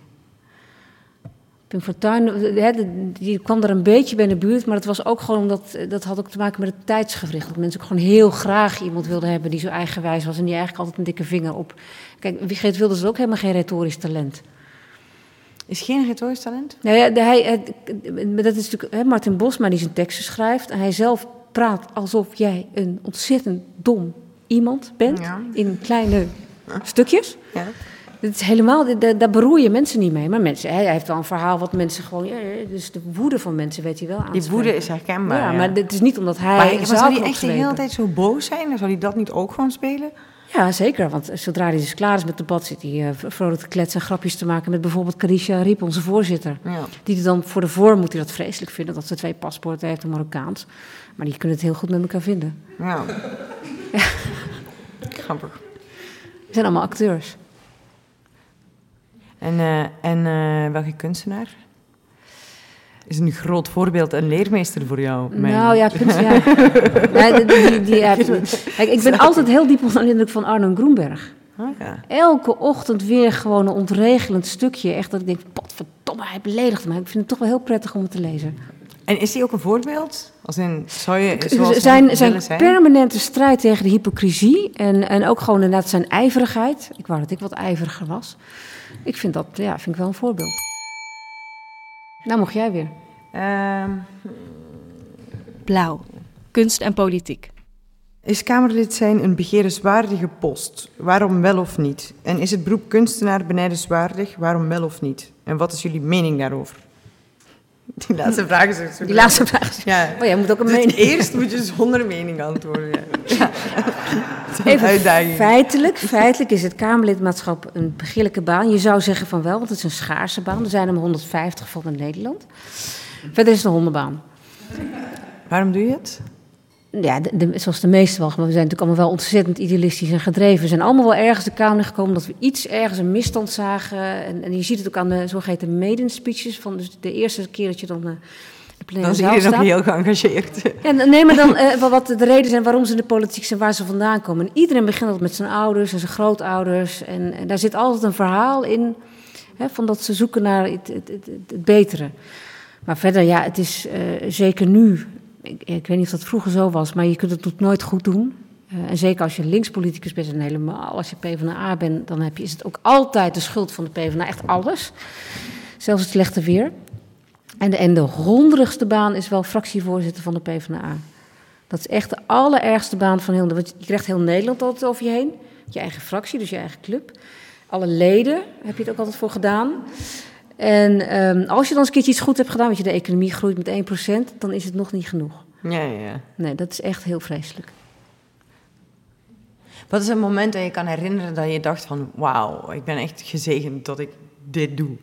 Pim 1.68 1.82
Fortuyn, 1.82 3.14
die 3.20 3.40
kwam 3.40 3.64
er 3.64 3.70
een 3.70 3.84
beetje 3.84 4.16
bij 4.16 4.26
in 4.26 4.30
de 4.40 4.46
buurt, 4.48 4.66
maar 4.66 4.76
dat 4.76 4.86
was 4.86 5.06
ook 5.06 5.22
gewoon 5.22 5.42
omdat 5.42 5.78
dat 5.90 6.04
had 6.04 6.20
ook 6.20 6.30
te 6.30 6.38
maken 6.38 6.62
met 6.62 6.74
het 6.78 6.86
tijdsgevricht. 6.86 7.48
Dat 7.48 7.58
mensen 7.58 7.82
ook 7.82 7.88
gewoon 7.88 8.04
heel 8.04 8.30
graag 8.30 8.82
iemand 8.82 9.08
wilden 9.08 9.30
hebben 9.30 9.52
die 9.52 9.60
zo 9.60 9.68
eigenwijs 9.68 10.26
was 10.26 10.38
en 10.38 10.46
die 10.46 10.54
eigenlijk 10.54 10.84
altijd 10.84 11.00
een 11.00 11.06
gekke 11.14 11.24
vinger 11.30 11.56
op. 11.56 11.74
Kijk, 12.20 12.40
Geert 12.48 12.78
Wilders 12.78 13.00
is 13.00 13.06
ook 13.06 13.18
helemaal 13.18 13.38
geen 13.38 13.52
retorisch 13.52 13.98
talent. 13.98 14.42
Is 15.66 15.82
geen 15.82 16.06
retorisch 16.06 16.40
talent? 16.40 16.78
Nou 16.82 16.98
ja, 16.98 17.12
hij, 17.12 17.42
het- 17.44 17.72
dat 18.44 18.56
is 18.56 18.70
natuurlijk 18.72 18.94
hè, 18.94 19.04
Martin 19.04 19.38
Bosma 19.38 19.70
die 19.70 19.80
zijn 19.80 19.94
teksten 19.94 20.24
schrijft. 20.24 20.70
En 20.70 20.80
hij 20.80 20.92
zelf 20.92 21.28
praat 21.52 21.86
alsof 21.94 22.36
jij 22.36 22.68
een 22.74 23.00
ontzettend 23.02 23.62
dom 23.76 24.14
iemand 24.48 24.92
bent 24.98 25.20
Ja. 25.20 25.40
in 25.54 25.80
kleine 25.82 26.26
stukjes. 26.84 27.38
Ja. 27.54 27.64
Het 28.20 28.36
is 28.36 28.42
helemaal, 28.42 29.00
daar, 29.00 29.18
daar 29.18 29.30
beroer 29.30 29.60
je 29.60 29.70
mensen 29.70 30.00
niet 30.00 30.12
mee. 30.12 30.30
Maar 30.30 30.42
mensen, 30.42 30.74
hij 30.74 30.92
heeft 30.92 31.08
wel 31.08 31.18
een 31.18 31.24
verhaal 31.24 31.58
wat 31.58 31.74
mensen 31.74 32.04
gewoon... 32.04 32.26
Ja, 32.26 32.36
dus 32.70 32.92
de 32.92 33.02
woede 33.14 33.40
van 33.40 33.56
mensen 33.56 33.84
weet 33.84 34.00
hij 34.00 34.08
wel 34.08 34.18
aan 34.18 34.32
Die 34.32 34.42
woede 34.50 34.76
is 34.76 34.88
herkenbaar. 34.88 35.40
Ja, 35.40 35.52
maar 35.52 35.72
het 35.74 35.94
is 35.94 36.02
niet 36.02 36.18
omdat 36.18 36.38
hij... 36.38 36.76
Maar, 36.76 36.86
zou 36.86 37.14
hij 37.14 37.24
echt 37.24 37.42
de 37.42 37.48
hele 37.48 37.74
tijd 37.74 37.92
zo 37.92 38.06
boos 38.08 38.46
zijn? 38.46 38.78
Zou 38.78 38.90
hij 38.92 39.00
dat 39.00 39.16
niet 39.16 39.32
ook 39.32 39.52
gewoon 39.54 39.72
spelen? 39.72 40.10
Ja, 40.56 40.72
zeker. 40.72 41.10
Want 41.10 41.30
zodra 41.34 41.64
hij 41.64 41.78
dus 41.78 41.94
klaar 41.94 42.16
is 42.16 42.20
met 42.20 42.30
het 42.30 42.48
debat... 42.48 42.66
zit 42.66 42.82
hij 42.82 43.10
eh, 43.10 43.16
vrolijk 43.32 43.62
te 43.62 43.68
kletsen 43.68 44.00
en 44.00 44.06
grapjes 44.06 44.36
te 44.36 44.46
maken... 44.46 44.72
met 44.72 44.82
bijvoorbeeld 44.82 45.16
Carisha 45.16 45.62
Riep, 45.62 45.82
onze 45.82 46.02
voorzitter. 46.02 46.58
Ja. 46.64 46.86
Die 47.04 47.22
dan 47.22 47.44
voor 47.44 47.62
de 47.62 47.68
vorm 47.68 48.00
moet 48.00 48.14
hij 48.14 48.22
dat 48.22 48.32
vreselijk 48.32 48.72
vinden... 48.72 48.96
dat 48.96 49.08
ze 49.08 49.16
twee 49.16 49.34
paspoorten 49.34 49.88
heeft, 49.88 50.04
een 50.04 50.10
Marokkaans. 50.10 50.66
Maar 51.16 51.26
die 51.26 51.38
kunnen 51.38 51.58
het 51.58 51.66
heel 51.66 51.76
goed 51.76 51.90
met 51.90 52.02
elkaar 52.02 52.22
vinden. 52.22 52.62
ja. 52.78 53.04
Grappig. 55.26 55.60
We 56.48 56.54
zijn 56.54 56.66
allemaal 56.66 56.84
acteurs. 56.84 57.36
En, 59.38 59.60
eh, 59.60 59.80
en 60.02 60.26
eh, 60.26 60.72
welke 60.72 60.96
kunstenaar? 60.96 61.65
Is 63.08 63.20
een 63.20 63.32
groot 63.32 63.68
voorbeeld, 63.70 64.14
een 64.14 64.28
leermeester 64.28 64.86
voor 64.86 65.02
jou? 65.02 65.36
mijn- 65.36 65.54
Nou 65.54 65.76
ja, 65.76 65.88
kunst, 65.88 66.20
ja. 66.20 66.32
Nee, 67.14 67.46
die, 67.46 67.70
die, 67.70 67.82
die, 67.82 67.96
ja, 67.96 68.16
Kijk, 68.76 68.90
ik 68.90 69.02
ben 69.04 69.18
altijd 69.18 69.48
heel 69.48 69.68
diep 69.68 69.84
onder 69.84 70.02
de 70.04 70.10
indruk 70.10 70.30
van 70.30 70.44
Arno 70.44 70.76
Groenberg. 70.76 71.34
Oh, 71.58 71.68
ja. 71.80 72.00
Elke 72.08 72.58
ochtend 72.58 73.04
weer 73.04 73.32
gewoon 73.32 73.68
een 73.68 73.74
ontregelend 73.74 74.46
stukje. 74.46 74.92
Echt 74.92 75.12
dat 75.12 75.20
ik 75.20 75.26
denk, 75.26 75.40
potverdomme, 75.54 76.24
hij 76.26 76.40
beledigt 76.42 76.86
me. 76.86 76.92
Ik 77.00 77.08
vind 77.08 77.14
het 77.14 77.28
toch 77.28 77.38
wel 77.38 77.48
heel 77.48 77.60
prettig 77.60 77.96
om 77.96 78.02
het 78.02 78.12
te 78.12 78.20
lezen. 78.20 78.58
En 79.06 79.20
is 79.20 79.34
hij 79.34 79.44
ook 79.44 79.52
een 79.52 79.60
voorbeeld? 79.60 80.32
Als 80.42 80.58
in, 80.58 80.84
zou 80.86 81.18
je 81.18 81.38
zijn, 81.80 82.18
zijn, 82.18 82.42
zijn? 82.42 82.58
permanente 82.58 83.20
strijd 83.20 83.60
tegen 83.60 83.84
de 83.84 83.90
hypocrisie 83.90 84.72
en, 84.74 85.10
en 85.10 85.28
ook 85.28 85.40
gewoon 85.40 85.64
inderdaad 85.64 85.90
zijn 85.90 86.08
ijverigheid. 86.08 86.90
Ik 86.98 87.08
wou 87.08 87.20
dat 87.20 87.32
ik 87.32 87.40
wat 87.40 87.52
ijveriger 87.52 88.06
was. 88.06 88.38
Ik 89.04 89.16
vind 89.18 89.34
dat, 89.34 89.46
ja, 89.54 89.80
vind 89.80 89.96
ik 89.96 90.02
wel 90.02 90.08
een 90.08 90.14
voorbeeld. 90.14 90.54
Nou 92.26 92.40
mocht 92.40 92.54
jij 92.54 92.72
weer. 92.72 92.88
Ehm, 93.32 93.90
Blauw. 95.64 96.02
Kunst 96.52 96.82
en 96.82 96.94
politiek. 96.94 97.50
is 98.24 98.44
Kamerlid 98.44 98.94
zijn 98.94 99.24
een 99.24 99.36
begerenswaardige 99.36 100.28
post? 100.40 100.90
Waarom 100.96 101.42
wel 101.42 101.58
of 101.60 101.78
niet? 101.78 102.14
En 102.22 102.40
is 102.40 102.52
het 102.52 102.64
beroep 102.64 102.90
kunstenaar 102.90 103.46
benijdenswaardig? 103.46 104.36
Waarom 104.38 104.68
wel 104.68 104.84
of 104.84 105.02
niet? 105.02 105.32
En 105.44 105.58
wat 105.58 105.72
is 105.74 105.82
jullie 105.82 106.02
mening 106.02 106.40
daarover? 106.40 106.78
Die 107.86 108.16
laatste 108.16 108.48
vraag 108.52 108.66
is 108.66 108.96
zo 108.98 109.06
Die 109.06 109.16
laatste 109.16 109.46
vraag. 109.46 109.70
is- 109.78 109.84
Ja. 109.84 110.10
Oh, 110.20 110.26
jij 110.26 110.36
moet 110.38 110.52
ook 110.52 110.60
een 110.60 110.66
Dus 110.66 110.76
mening. 110.76 110.98
eerst 110.98 111.34
moet 111.34 111.52
je 111.52 111.64
zonder 111.64 112.06
mening 112.06 112.42
antwoorden. 112.42 113.04
Ja. 113.26 113.50
Even 114.64 114.88
uitdaging. 114.88 115.36
feitelijk, 115.36 115.98
feitelijk 115.98 116.52
is 116.52 116.64
het 116.64 116.76
Kamerlidmaatschap 116.76 117.70
een 117.74 117.94
begeerlijke 117.98 118.42
baan. 118.42 118.70
Je 118.70 118.78
zou 118.78 119.02
zeggen 119.02 119.28
van 119.28 119.42
wel, 119.42 119.58
want 119.58 119.70
het 119.70 119.78
is 119.78 119.84
een 119.84 119.92
schaarse 119.92 120.42
baan. 120.42 120.64
Er 120.64 120.70
zijn 120.70 120.88
er 120.88 120.94
maar 120.94 121.02
150 121.02 121.70
van 121.70 121.82
in 121.86 121.96
Nederland. 121.96 122.46
Verder 123.32 123.54
is 123.54 123.58
het 123.58 123.66
een 123.68 123.72
hondenbaan. 123.72 124.22
Waarom 125.48 125.72
doe 125.72 125.82
je 125.84 125.92
het? 125.92 126.22
Ja, 127.02 127.20
de, 127.20 127.30
de- 127.38 127.60
zoals 127.60 127.80
de 127.80 127.88
meeste 127.88 128.20
wel. 128.20 128.28
Maar 128.28 128.46
we 128.46 128.52
zijn 128.52 128.64
natuurlijk 128.64 128.82
allemaal 128.82 129.00
wel 129.00 129.10
ontzettend 129.10 129.58
idealistisch 129.58 130.12
en 130.12 130.20
gedreven. 130.20 130.62
We 130.62 130.68
zijn 130.68 130.82
allemaal 130.82 131.04
wel 131.06 131.16
ergens 131.16 131.46
de 131.46 131.52
Kamer 131.52 131.84
gekomen 131.84 132.14
dat 132.14 132.26
we 132.26 132.36
iets 132.40 132.68
ergens 132.68 133.00
een 133.00 133.12
misstand 133.12 133.50
zagen. 133.50 134.26
En, 134.26 134.44
en 134.44 134.56
je 134.56 134.62
ziet 134.62 134.78
het 134.78 134.88
ook 134.88 134.98
aan 134.98 135.10
de 135.10 135.28
zogeheten 135.28 135.78
maiden 135.78 136.10
speeches. 136.10 136.60
Van 136.60 136.78
dus 136.78 136.98
de 137.00 137.14
eerste 137.14 137.48
keer 137.50 137.68
dat 137.68 137.80
je 137.80 137.86
dan 137.86 138.08
eh, 138.08 138.12
de 138.86 138.94
plenaire 138.94 139.22
Dan 139.22 139.36
je 139.36 139.42
nog 139.42 139.52
staat. 139.54 139.64
heel 139.64 139.84
geëngageerd. 139.84 140.62
Ja, 140.84 140.92
nee, 140.92 141.26
maar 141.26 141.36
dan 141.36 141.56
eh, 141.56 141.90
wat 141.90 142.08
de 142.08 142.26
redenen 142.26 142.50
zijn 142.50 142.64
waarom 142.64 142.86
ze 142.86 142.92
in 142.92 142.98
de 142.98 143.04
politiek 143.04 143.44
zijn, 143.44 143.60
waar 143.60 143.74
ze 143.74 143.86
vandaan 143.86 144.22
komen. 144.22 144.46
En 144.46 144.52
iedereen 144.54 144.86
begint 144.86 145.04
altijd 145.04 145.22
met 145.22 145.36
zijn 145.36 145.50
ouders 145.50 145.94
en 145.94 146.00
zijn 146.00 146.12
grootouders. 146.12 147.04
En, 147.04 147.34
en 147.34 147.48
daar 147.48 147.58
zit 147.58 147.76
altijd 147.76 148.04
een 148.04 148.14
verhaal 148.14 148.64
in, 148.64 148.96
hè, 149.58 149.70
van 149.70 149.86
dat 149.86 150.02
ze 150.02 150.14
zoeken 150.14 150.42
naar 150.42 150.64
het, 150.64 150.88
het, 150.88 151.08
het, 151.08 151.30
het 151.48 151.66
betere. 151.66 152.10
Maar 152.86 152.98
verder, 152.98 153.22
ja, 153.22 153.42
het 153.42 153.58
is 153.58 153.88
eh, 153.88 154.00
zeker 154.28 154.68
nu, 154.68 155.06
ik, 155.42 155.62
ik 155.64 155.88
weet 155.88 155.98
niet 155.98 156.06
of 156.06 156.12
dat 156.12 156.24
vroeger 156.24 156.52
zo 156.52 156.70
was, 156.70 156.94
maar 156.94 157.06
je 157.06 157.16
kunt 157.16 157.32
het 157.32 157.60
nooit 157.60 157.84
goed 157.84 158.04
doen. 158.04 158.34
Eh, 158.70 158.90
en 158.90 158.98
zeker 158.98 159.24
als 159.24 159.36
je 159.36 159.46
linkspoliticus 159.46 160.14
bent 160.14 160.34
en 160.34 160.40
helemaal 160.40 160.98
als 160.98 161.10
je 161.10 161.16
PvdA 161.16 161.76
bent, 161.76 162.08
dan 162.08 162.22
heb 162.22 162.38
je, 162.38 162.44
is 162.44 162.52
het 162.52 162.66
ook 162.66 162.80
altijd 162.82 163.34
de 163.34 163.40
schuld 163.40 163.72
van 163.72 163.84
de 163.84 163.90
PvdA, 163.90 164.28
echt 164.28 164.48
alles. 164.48 164.92
Zelfs 165.78 166.02
het 166.02 166.12
slechte 166.12 166.42
weer. 166.42 166.72
En 167.58 167.72
de, 167.72 167.78
en 167.78 167.94
de 167.94 168.00
honderigste 168.00 168.86
baan 168.86 169.16
is 169.16 169.30
wel 169.30 169.44
fractievoorzitter 169.44 170.24
van 170.24 170.34
de 170.34 170.40
PvdA. 170.40 170.98
Dat 171.68 171.80
is 171.80 171.88
echt 171.88 172.10
de 172.10 172.18
allerergste 172.26 172.96
baan 172.96 173.20
van 173.20 173.34
heel... 173.34 173.48
Want 173.48 173.76
je 173.78 173.86
krijgt 173.86 174.06
heel 174.06 174.20
Nederland 174.20 174.62
altijd 174.62 174.86
over 174.86 175.06
je 175.06 175.12
heen. 175.12 175.34
Je 175.70 175.80
eigen 175.80 176.02
fractie, 176.02 176.40
dus 176.40 176.50
je 176.50 176.58
eigen 176.58 176.82
club. 176.82 177.12
Alle 177.68 177.88
leden 177.88 178.42
heb 178.64 178.78
je 178.78 178.84
het 178.84 178.92
ook 178.92 178.98
altijd 178.98 179.16
voor 179.16 179.30
gedaan. 179.30 179.72
En 180.56 181.10
ehm, 181.10 181.50
als 181.50 181.68
je 181.68 181.70
dan 181.70 181.78
eens 181.78 181.88
een 181.88 181.94
keertje 181.94 182.12
iets 182.12 182.20
goed 182.20 182.38
hebt 182.38 182.50
gedaan... 182.50 182.66
want 182.66 182.78
je 182.78 182.84
de 182.84 182.92
economie 182.92 183.34
groeit 183.34 183.58
met 183.58 184.00
1%, 184.34 184.38
dan 184.38 184.52
is 184.52 184.64
het 184.64 184.74
nog 184.74 184.92
niet 184.92 185.08
genoeg. 185.08 185.46
Ja, 185.64 185.82
ja, 185.82 186.00
ja. 186.00 186.22
Nee, 186.36 186.56
dat 186.56 186.72
is 186.72 186.82
echt 186.82 187.04
heel 187.04 187.20
vreselijk. 187.20 187.72
Wat 189.90 190.02
is 190.02 190.08
een 190.08 190.20
moment 190.20 190.54
dat 190.54 190.64
je 190.64 190.72
kan 190.72 190.86
herinneren 190.86 191.34
dat 191.34 191.52
je 191.52 191.60
dacht 191.60 191.86
van... 191.86 192.12
Wauw, 192.16 192.72
ik 192.72 192.84
ben 192.84 192.98
echt 192.98 193.22
gezegend 193.22 193.86
dat 193.86 194.00
ik 194.00 194.10
dit 194.44 194.78
doe. 194.78 194.98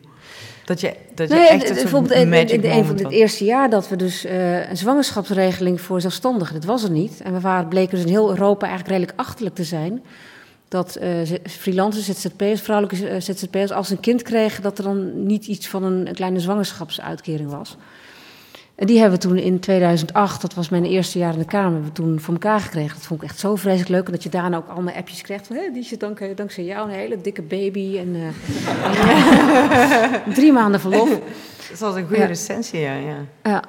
Dat 0.65 0.81
je, 0.81 0.93
dat 1.15 1.27
je 1.29 1.33
Nee, 1.35 1.47
echt 1.47 1.67
soort 1.67 1.81
bijvoorbeeld 1.81 2.13
in, 2.13 2.85
van 2.85 2.95
het 2.97 3.11
eerste 3.11 3.45
jaar 3.45 3.69
dat 3.69 3.89
we 3.89 3.95
dus 3.95 4.25
eh, 4.25 4.69
een 4.69 4.77
zwangerschapsregeling 4.77 5.81
voor 5.81 6.01
zelfstandigen, 6.01 6.53
dat 6.53 6.63
was 6.65 6.83
er 6.83 6.91
niet. 6.91 7.21
En 7.23 7.33
we 7.33 7.39
waren, 7.39 7.67
bleken 7.67 7.95
dus 7.95 8.05
in 8.05 8.11
heel 8.11 8.29
Europa 8.29 8.67
eigenlijk 8.67 8.89
redelijk 8.97 9.19
achterlijk 9.19 9.55
te 9.55 9.63
zijn. 9.63 10.03
Dat 10.67 10.97
z- 11.23 11.37
freelancers, 11.51 12.05
ZZP'ers, 12.05 12.61
vrouwelijke 12.61 13.07
eh, 13.07 13.21
ZZP'ers, 13.21 13.71
als 13.71 13.87
ze 13.87 13.93
een 13.93 13.99
kind 13.99 14.21
kregen, 14.21 14.63
dat 14.63 14.77
er 14.77 14.83
dan 14.83 15.25
niet 15.25 15.45
iets 15.45 15.67
van 15.67 15.83
een, 15.83 16.07
een 16.07 16.15
kleine 16.15 16.39
zwangerschapsuitkering 16.39 17.49
was. 17.49 17.77
En 18.75 18.87
die 18.87 18.99
hebben 18.99 19.19
we 19.19 19.27
toen 19.27 19.37
in 19.37 19.59
2008, 19.59 20.41
dat 20.41 20.53
was 20.53 20.69
mijn 20.69 20.85
eerste 20.85 21.17
jaar 21.17 21.33
in 21.33 21.39
de 21.39 21.45
Kamer, 21.45 21.71
hebben 21.71 21.83
we 21.89 21.91
toen 21.91 22.19
voor 22.19 22.33
elkaar 22.33 22.59
gekregen. 22.59 22.95
Dat 22.95 23.05
vond 23.05 23.21
ik 23.21 23.29
echt 23.29 23.39
zo 23.39 23.55
vreselijk 23.55 23.89
leuk. 23.89 24.05
En 24.05 24.11
dat 24.11 24.23
je 24.23 24.29
daarna 24.29 24.57
ook 24.57 24.67
allemaal 24.67 24.93
appjes 24.93 25.21
krijgt 25.21 25.47
van, 25.47 25.55
hé, 25.55 25.71
die 25.73 25.81
is 25.81 25.89
dank, 25.89 26.37
dankzij 26.37 26.63
jou 26.63 26.89
een 26.89 26.95
hele 26.95 27.21
dikke 27.21 27.41
baby. 27.41 27.97
En 27.97 28.15
eh, 28.15 28.31
drie 30.35 30.51
maanden 30.51 30.79
verlof. 30.79 31.09
Dat 31.69 31.79
was 31.79 31.95
een 31.95 32.05
goede 32.07 32.21
Ja. 32.21 32.27
recensie, 32.27 32.79
ja. 32.79 32.93
ja. 32.93 33.15
Ja. 33.43 33.63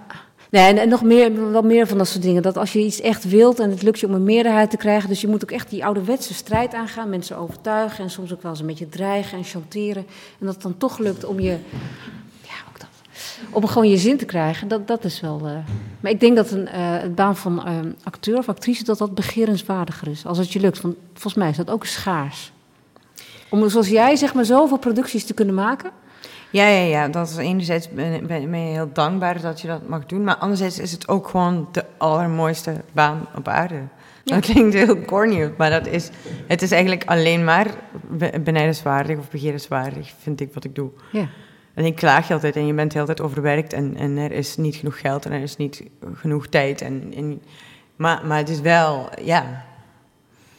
Nee, 0.51 0.69
en, 0.69 0.79
en 0.79 0.89
nog 0.89 1.03
meer, 1.03 1.51
wel 1.53 1.63
meer 1.63 1.87
van 1.87 1.99
dat 1.99 2.09
soort 2.09 2.23
dingen. 2.23 2.43
Dat 2.43 2.57
als 2.57 2.73
je 2.73 2.79
iets 2.79 3.01
echt 3.01 3.29
wilt 3.29 3.61
en 3.61 3.71
het 3.71 3.83
lukt 3.83 4.01
je 4.01 4.07
om 4.07 4.15
een 4.15 4.25
meerderheid 4.25 4.71
te 4.71 4.77
krijgen. 4.77 5.09
Dus 5.09 5.21
je 5.21 5.29
moet 5.29 5.43
ook 5.43 5.51
echt 5.51 5.71
die 5.71 5.85
ouderwetse 5.85 6.35
strijd 6.35 6.75
aangaan. 6.75 7.09
Mensen 7.09 7.37
overtuigen 7.37 8.05
en 8.05 8.11
soms 8.11 8.33
ook 8.33 8.43
wel 8.43 8.51
eens 8.51 8.61
een 8.61 8.67
beetje 8.67 8.89
dreigen 8.89 9.39
en 9.39 9.45
chanteren. 9.45 10.07
En 10.41 10.47
dat 10.47 10.55
het 10.55 10.63
dan 10.63 10.77
toch 10.77 10.99
lukt 10.99 11.25
om 11.25 11.41
je. 11.41 11.57
Om 13.51 13.67
gewoon 13.67 13.89
je 13.89 13.97
zin 13.97 14.17
te 14.17 14.25
krijgen. 14.25 14.69
Dat, 14.69 14.87
dat 14.87 15.05
is 15.05 15.21
wel. 15.21 15.41
eh, 15.47 15.53
maar 16.01 16.11
ik 16.11 16.21
denk 16.21 16.37
dat 16.37 16.51
een 16.51 16.69
eh, 16.69 16.81
het 16.81 17.15
baan 17.15 17.37
van 17.37 17.67
eh, 17.67 17.73
acteur 18.03 18.39
of 18.39 18.49
actrice. 18.49 18.85
dat 18.85 18.99
dat 18.99 19.15
begerenswaardiger 19.15 20.09
is. 20.09 20.27
Als 20.27 20.39
het 20.39 20.53
je 20.53 20.61
lukt. 20.61 20.81
Want 20.81 20.97
volgens 21.13 21.35
mij 21.35 21.49
is 21.51 21.57
dat 21.57 21.71
ook 21.71 21.87
schaars. 21.87 22.53
Om 23.51 23.69
zoals 23.69 23.89
jij 23.89 24.17
zeg 24.17 24.35
maar 24.35 24.45
zoveel 24.45 24.79
producties 24.79 25.25
te 25.25 25.35
kunnen 25.35 25.55
maken. 25.55 25.91
Ja, 26.51 26.67
ja, 26.69 26.85
ja. 26.85 27.09
Dat 27.09 27.29
is 27.31 27.37
enerzijds 27.37 27.91
ben, 27.91 28.27
ben, 28.27 28.51
ben 28.51 28.61
je 28.67 28.73
heel 28.73 28.91
dankbaar 28.93 29.41
dat 29.41 29.61
je 29.61 29.69
dat 29.69 29.89
mag 29.89 30.07
doen. 30.07 30.25
Maar 30.25 30.37
anderzijds 30.37 30.79
is 30.79 30.93
het 30.93 31.09
ook 31.09 31.29
gewoon 31.29 31.69
de 31.73 31.85
allermooiste 31.99 32.81
baan 32.93 33.27
op 33.37 33.49
aarde. 33.49 33.81
Dat 34.25 34.41
klinkt 34.41 34.75
heel 34.75 35.01
corny, 35.05 35.53
maar 35.59 35.71
dat 35.71 35.87
is, 35.87 36.11
het 36.47 36.63
is 36.63 36.71
eigenlijk 36.71 37.05
alleen 37.05 37.45
maar 37.45 37.67
be- 38.11 38.41
benijdenswaardig 38.45 39.19
of 39.19 39.31
begerenswaardig, 39.31 40.13
vind 40.19 40.41
ik 40.41 40.55
wat 40.55 40.65
ik 40.65 40.75
doe. 40.75 40.91
Ja. 41.13 41.29
En 41.75 41.85
ik 41.85 41.95
klaag 41.95 42.29
je 42.29 42.35
altijd 42.35 42.57
en 42.57 42.67
je 42.67 42.75
bent 42.75 42.91
de 42.93 42.99
hele 42.99 43.15
tijd 43.15 43.29
overwerkt 43.29 43.73
en, 43.73 43.97
en 43.97 44.17
er 44.17 44.33
is 44.33 44.57
niet 44.57 44.75
genoeg 44.77 45.01
geld 45.01 45.25
en 45.27 45.33
er 45.33 45.43
is 45.43 45.57
niet 45.57 45.83
genoeg 46.15 46.47
tijd. 46.47 46.81
En, 46.81 47.13
en, 47.17 47.43
maar, 47.97 48.27
maar 48.27 48.39
het 48.39 48.49
is 48.49 48.61
wel, 48.61 49.09
ja. 49.23 49.65